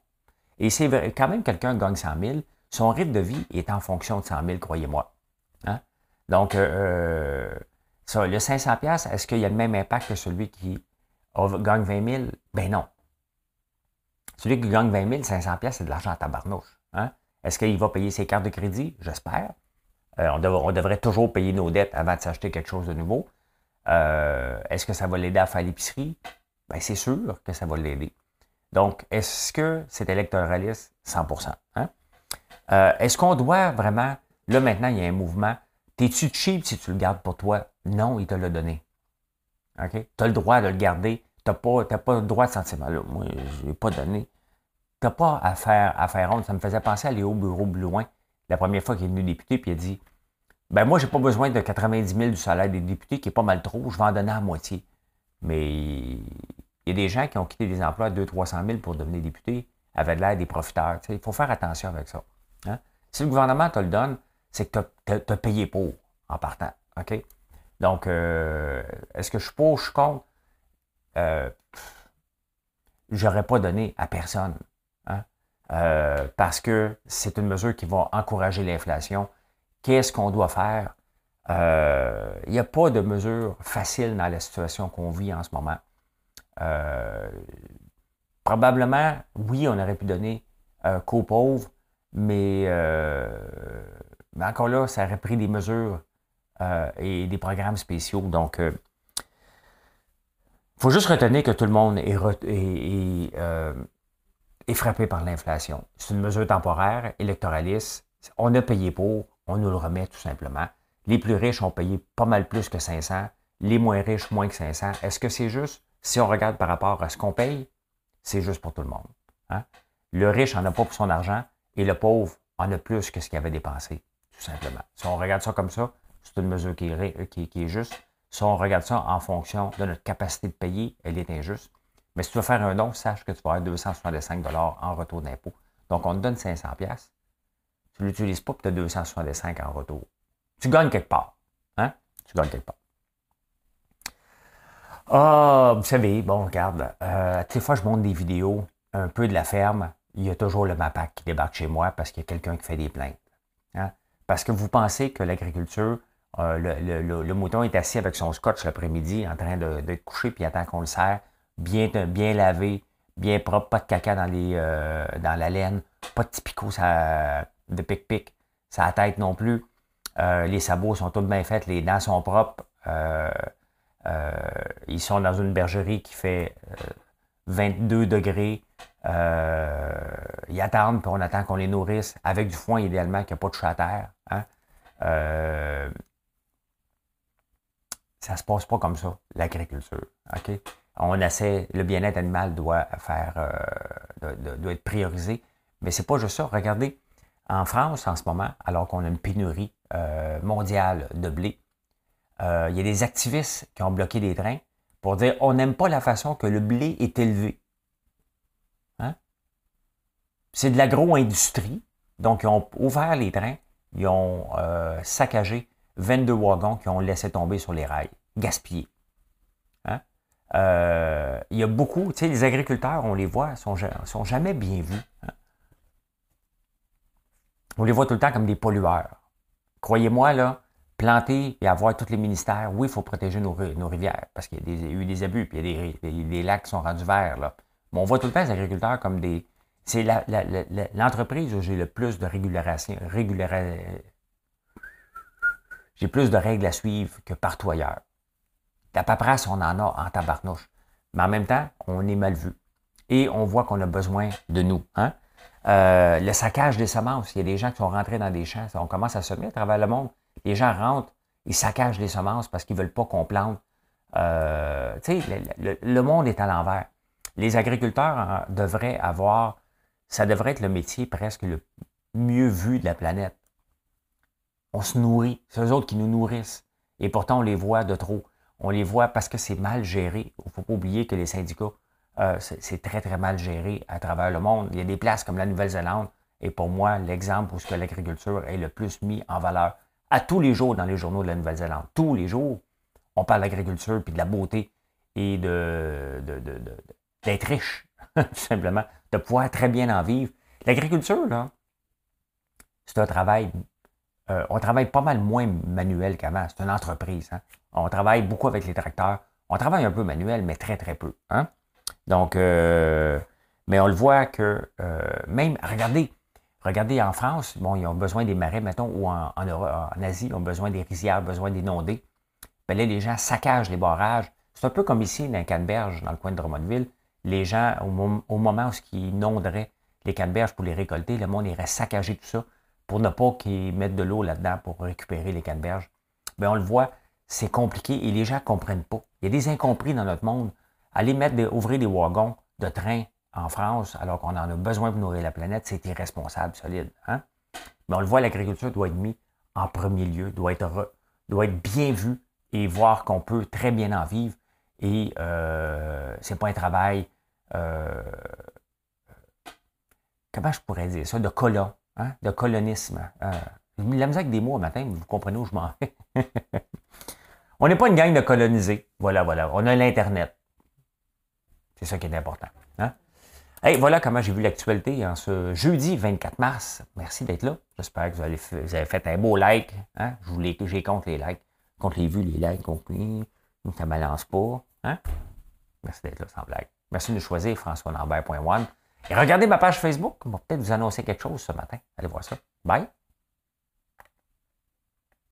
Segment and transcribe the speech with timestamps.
[0.59, 3.79] Et c'est vrai, quand même quelqu'un gagne 100 000, son rythme de vie est en
[3.79, 5.13] fonction de 100 000, croyez-moi.
[5.65, 5.79] Hein?
[6.29, 7.53] Donc, euh,
[8.05, 8.77] ça, le 500
[9.11, 10.83] est-ce qu'il y a le même impact que celui qui
[11.35, 12.23] gagne 20 000?
[12.53, 12.85] Ben non.
[14.37, 16.79] Celui qui gagne 20 000, 500 c'est de l'argent à tabarnouche.
[16.93, 17.11] Hein?
[17.43, 18.95] Est-ce qu'il va payer ses cartes de crédit?
[18.99, 19.53] J'espère.
[20.19, 23.27] Euh, on, devrait toujours payer nos dettes avant de s'acheter quelque chose de nouveau.
[23.87, 26.15] Euh, est-ce que ça va l'aider à faire l'épicerie?
[26.69, 28.13] Ben, c'est sûr que ça va l'aider.
[28.71, 30.93] Donc, est-ce que c'est électoraliste?
[31.05, 31.89] 100% hein?
[32.71, 34.15] euh, Est-ce qu'on doit vraiment...
[34.47, 35.55] Là, maintenant, il y a un mouvement.
[35.95, 37.67] T'es-tu cheap si tu le gardes pour toi?
[37.85, 38.83] Non, il te l'a donné.
[39.77, 41.23] Tu as le droit de le garder.
[41.45, 42.87] Tu n'as pas, pas, le droit de sentiment.
[42.87, 44.29] Là, moi, je l'ai pas donné.
[45.01, 46.45] Tu n'as pas à faire, à faire honte.
[46.45, 48.05] Ça me faisait penser à Léo Bureau-Blouin,
[48.49, 49.99] la première fois qu'il est venu député, puis il a dit
[50.73, 53.43] ben moi, j'ai pas besoin de 90 000 du salaire des députés, qui est pas
[53.43, 54.83] mal trop, je vais en donner à moitié.
[55.43, 56.23] Mais il
[56.87, 59.67] y a des gens qui ont quitté des emplois à 200-300 000 pour devenir députés,
[59.93, 60.99] avec l'air des profiteurs.
[61.09, 62.23] Il faut faire attention avec ça.
[62.65, 62.79] Hein?
[63.11, 64.17] Si le gouvernement te le donne,
[64.51, 65.93] c'est que tu as, payé pour
[66.27, 66.71] en partant.
[66.99, 67.23] OK?
[67.83, 68.81] Donc, euh,
[69.13, 70.23] est-ce que je suis pour, je suis contre?
[71.17, 71.49] Euh,
[73.11, 74.57] j'aurais pas donné à personne.
[75.05, 75.25] Hein?
[75.73, 79.27] Euh, parce que c'est une mesure qui va encourager l'inflation.
[79.81, 80.95] Qu'est-ce qu'on doit faire?
[81.49, 85.49] Euh, il n'y a pas de mesure facile dans la situation qu'on vit en ce
[85.51, 85.75] moment.
[86.61, 87.29] Euh,
[88.45, 90.45] probablement, oui, on aurait pu donner
[91.05, 91.69] qu'aux pauvres,
[92.13, 92.65] mais,
[94.39, 96.01] encore là, ça aurait pris des mesures
[96.97, 98.21] et des programmes spéciaux.
[98.21, 98.73] Donc, il
[100.77, 102.17] faut juste retenir que tout le monde est,
[104.67, 105.83] est frappé par l'inflation.
[105.97, 108.05] C'est une mesure temporaire, électoraliste.
[108.37, 110.67] On a payé pour on nous le remet tout simplement.
[111.05, 113.27] Les plus riches ont payé pas mal plus que 500,
[113.59, 114.93] les moins riches moins que 500.
[115.01, 115.83] Est-ce que c'est juste?
[116.01, 117.69] Si on regarde par rapport à ce qu'on paye,
[118.21, 119.07] c'est juste pour tout le monde.
[119.49, 119.63] Hein?
[120.11, 121.43] Le riche n'en a pas pour son argent
[121.75, 124.81] et le pauvre en a plus que ce qu'il avait dépensé, tout simplement.
[124.95, 125.91] Si on regarde ça comme ça,
[126.33, 128.01] c'est une mesure qui est, qui est juste.
[128.29, 131.71] Si on regarde ça en fonction de notre capacité de payer, elle est injuste.
[132.15, 135.21] Mais si tu veux faire un don, sache que tu vas avoir 265 en retour
[135.21, 135.53] d'impôt.
[135.89, 136.69] Donc, on te donne 500
[137.95, 140.07] tu ne l'utilises pas, puis tu as 265 en retour.
[140.59, 141.35] Tu gagnes quelque part.
[141.77, 141.93] Hein?
[142.25, 142.75] Tu gagnes quelque part.
[145.07, 149.33] Ah, vous savez, bon, regarde, euh, les fois je monte des vidéos un peu de
[149.33, 152.25] la ferme, il y a toujours le MAPAC qui débarque chez moi parce qu'il y
[152.25, 153.19] a quelqu'un qui fait des plaintes.
[153.75, 153.91] Hein?
[154.25, 155.99] Parce que vous pensez que l'agriculture,
[156.39, 160.45] euh, le, mouton est assis avec son scotch l'après-midi en train de, de coucher puis
[160.45, 161.19] attend qu'on le serre,
[161.57, 162.83] bien, bien lavé,
[163.17, 165.81] bien propre, pas de caca dans, les, euh, dans la laine,
[166.15, 168.33] pas de typico ça, de pic-pic.
[168.69, 169.63] Sa tête non plus.
[170.19, 172.65] Euh, les sabots sont tous bien faits, les dents sont propres.
[172.87, 173.31] Euh,
[174.05, 174.31] euh,
[174.87, 176.55] ils sont dans une bergerie qui fait
[177.47, 178.63] 22 degrés.
[179.05, 183.41] ils attendent, puis on attend qu'on les nourrisse avec du foin, idéalement, qu'il n'y a
[183.41, 184.11] pas de chat à terre.
[184.31, 184.45] Hein.
[188.23, 190.05] Ça se passe pas comme ça, l'agriculture.
[190.95, 193.33] On essaie, le bien-être animal doit faire
[194.21, 195.43] doit, être priorisé.
[195.81, 196.45] Mais c'est pas juste ça.
[196.45, 197.01] Regardez,
[197.49, 201.59] en France, en ce moment, alors qu'on a une pénurie euh, mondiale de blé,
[202.41, 204.59] euh, il y a des activistes qui ont bloqué des trains
[205.01, 207.59] pour dire on n'aime pas la façon que le blé est élevé.
[208.99, 209.15] Hein?
[210.53, 211.83] C'est de l'agro-industrie.
[212.19, 213.57] Donc, ils ont ouvert les trains,
[213.97, 218.87] ils ont euh, saccagé 22 wagons qui ont laissé tomber sur les rails, gaspillés.
[219.85, 220.01] Hein?
[221.49, 223.75] il y a beaucoup, tu sais, les agriculteurs, on les voit, ne sont,
[224.05, 225.01] sont jamais bien vus.
[225.23, 225.33] Hein?
[227.77, 229.21] On les voit tout le temps comme des pollueurs.
[229.81, 230.63] Croyez-moi, là,
[230.97, 234.85] planter et avoir tous les ministères, oui, il faut protéger nos, rivières, parce qu'il y
[234.85, 237.37] a, eu des abus, puis il y a des, lacs qui sont rendus verts.
[237.37, 237.55] Là.
[237.91, 239.47] Mais on voit tout le temps les agriculteurs comme des.
[239.85, 240.05] C'est
[240.93, 242.95] l'entreprise où j'ai le plus de régulation.
[246.03, 248.01] J'ai plus de règles à suivre que partout ailleurs.
[248.93, 250.69] La paperasse, on en a en tabarnouche.
[251.13, 252.51] Mais en même temps, on est mal vu.
[253.07, 254.83] Et on voit qu'on a besoin de nous.
[254.95, 255.13] Hein?
[255.65, 257.33] Euh, le saccage des semences.
[257.35, 258.67] Il y a des gens qui sont rentrés dans des champs.
[258.73, 260.09] On commence à semer à travers le monde.
[260.43, 261.13] Les gens rentrent,
[261.45, 263.61] ils saccagent les semences parce qu'ils ne veulent pas qu'on plante.
[264.17, 266.87] Euh, tu sais, le, monde est à l'envers.
[267.37, 269.55] Les agriculteurs devraient avoir,
[270.09, 271.65] ça devrait être le métier presque le
[272.13, 273.37] mieux vu de la planète.
[274.73, 275.41] On se nourrit.
[275.49, 276.65] C'est eux autres qui nous nourrissent.
[276.99, 278.23] Et pourtant, on les voit de trop.
[278.59, 280.33] On les voit parce que c'est mal géré.
[280.39, 281.71] Il ne faut pas oublier que les syndicats
[282.19, 284.69] euh, c'est très, très mal géré à travers le monde.
[284.71, 286.07] Il y a des places comme la Nouvelle-Zélande,
[286.41, 289.77] et pour moi, l'exemple où ce que l'agriculture est le plus mis en valeur
[290.09, 291.85] à tous les jours dans les journaux de la Nouvelle-Zélande.
[291.95, 292.59] Tous les jours,
[293.15, 294.71] on parle d'agriculture, puis de la beauté
[295.15, 296.21] et de,
[297.23, 300.31] d'être riche, tout simplement, de pouvoir très bien en vivre.
[300.65, 301.49] L'agriculture, là,
[302.85, 303.51] c'est un travail,
[304.29, 306.45] euh, on travaille pas mal moins manuel qu'avant.
[306.49, 307.29] C'est une entreprise.
[307.31, 307.41] Hein.
[307.73, 309.19] On travaille beaucoup avec les tracteurs.
[309.49, 311.15] On travaille un peu manuel, mais très, très peu.
[311.29, 311.47] Hein.
[312.07, 313.19] Donc, euh,
[313.67, 316.11] mais on le voit que euh, même, regardez,
[316.61, 319.33] regardez en France, bon, ils ont besoin des marais, mettons, ou en,
[320.01, 322.03] Asie, ils ont besoin des rizières, besoin d'inonder.
[322.67, 324.31] Ben là, les gens saccagent les barrages.
[324.53, 326.87] C'est un peu comme ici, dans Canneberge, dans le coin de Drummondville.
[327.25, 329.71] Les gens, au, moment où ils inonderaient
[330.05, 332.43] les canneberges pour les récolter, le monde irait saccager tout ça
[332.87, 335.89] pour ne pas qu'ils mettent de l'eau là-dedans pour récupérer les canneberges.
[336.37, 336.91] Bien, on le voit,
[337.27, 339.03] c'est compliqué et les gens ne comprennent pas.
[339.21, 340.51] Il y a des incompris dans notre monde.
[340.93, 343.03] Aller mettre ouvrir des wagons de train
[343.33, 346.91] en France alors qu'on en a besoin pour nourrir la planète, c'est irresponsable, solide.
[347.07, 347.21] Hein?
[347.87, 349.15] Mais on le voit, l'agriculture doit être mise
[349.55, 350.93] en premier lieu, doit être,
[351.29, 352.21] doit être bien vue
[352.51, 354.35] et voir qu'on peut très bien en vivre.
[354.79, 357.07] Et euh, c'est pas un travail,
[357.55, 358.03] euh,
[360.31, 362.13] comment je pourrais dire ça, de colon, hein?
[362.21, 363.09] de colonisme.
[363.21, 363.31] Euh,
[363.77, 365.95] la musique des mots matin, vous comprenez où je m'en vais?
[367.59, 368.89] on n'est pas une gang de colonisés.
[368.99, 369.49] Voilà, voilà.
[369.53, 370.35] On a l'Internet.
[371.75, 372.47] C'est ça qui est important.
[372.77, 372.93] Hein?
[373.79, 376.83] Voilà comment j'ai vu l'actualité en ce jeudi 24 mars.
[376.95, 377.57] Merci d'être là.
[377.77, 379.73] J'espère que vous avez, fait, un beau like.
[379.97, 380.13] Hein?
[380.21, 381.41] Je voulais que j'ai compte les likes.
[381.79, 383.23] Compte les vues, les likes, compris.
[383.77, 384.63] Ça ne balance pas.
[384.83, 384.99] Hein?
[385.83, 386.67] Merci d'être là, sans blague.
[386.91, 387.91] Merci de choisir françois
[389.09, 390.25] Et regardez ma page Facebook.
[390.25, 391.77] On va peut-être vous annoncer quelque chose ce matin.
[391.97, 392.37] Allez voir ça.
[392.63, 392.87] Bye.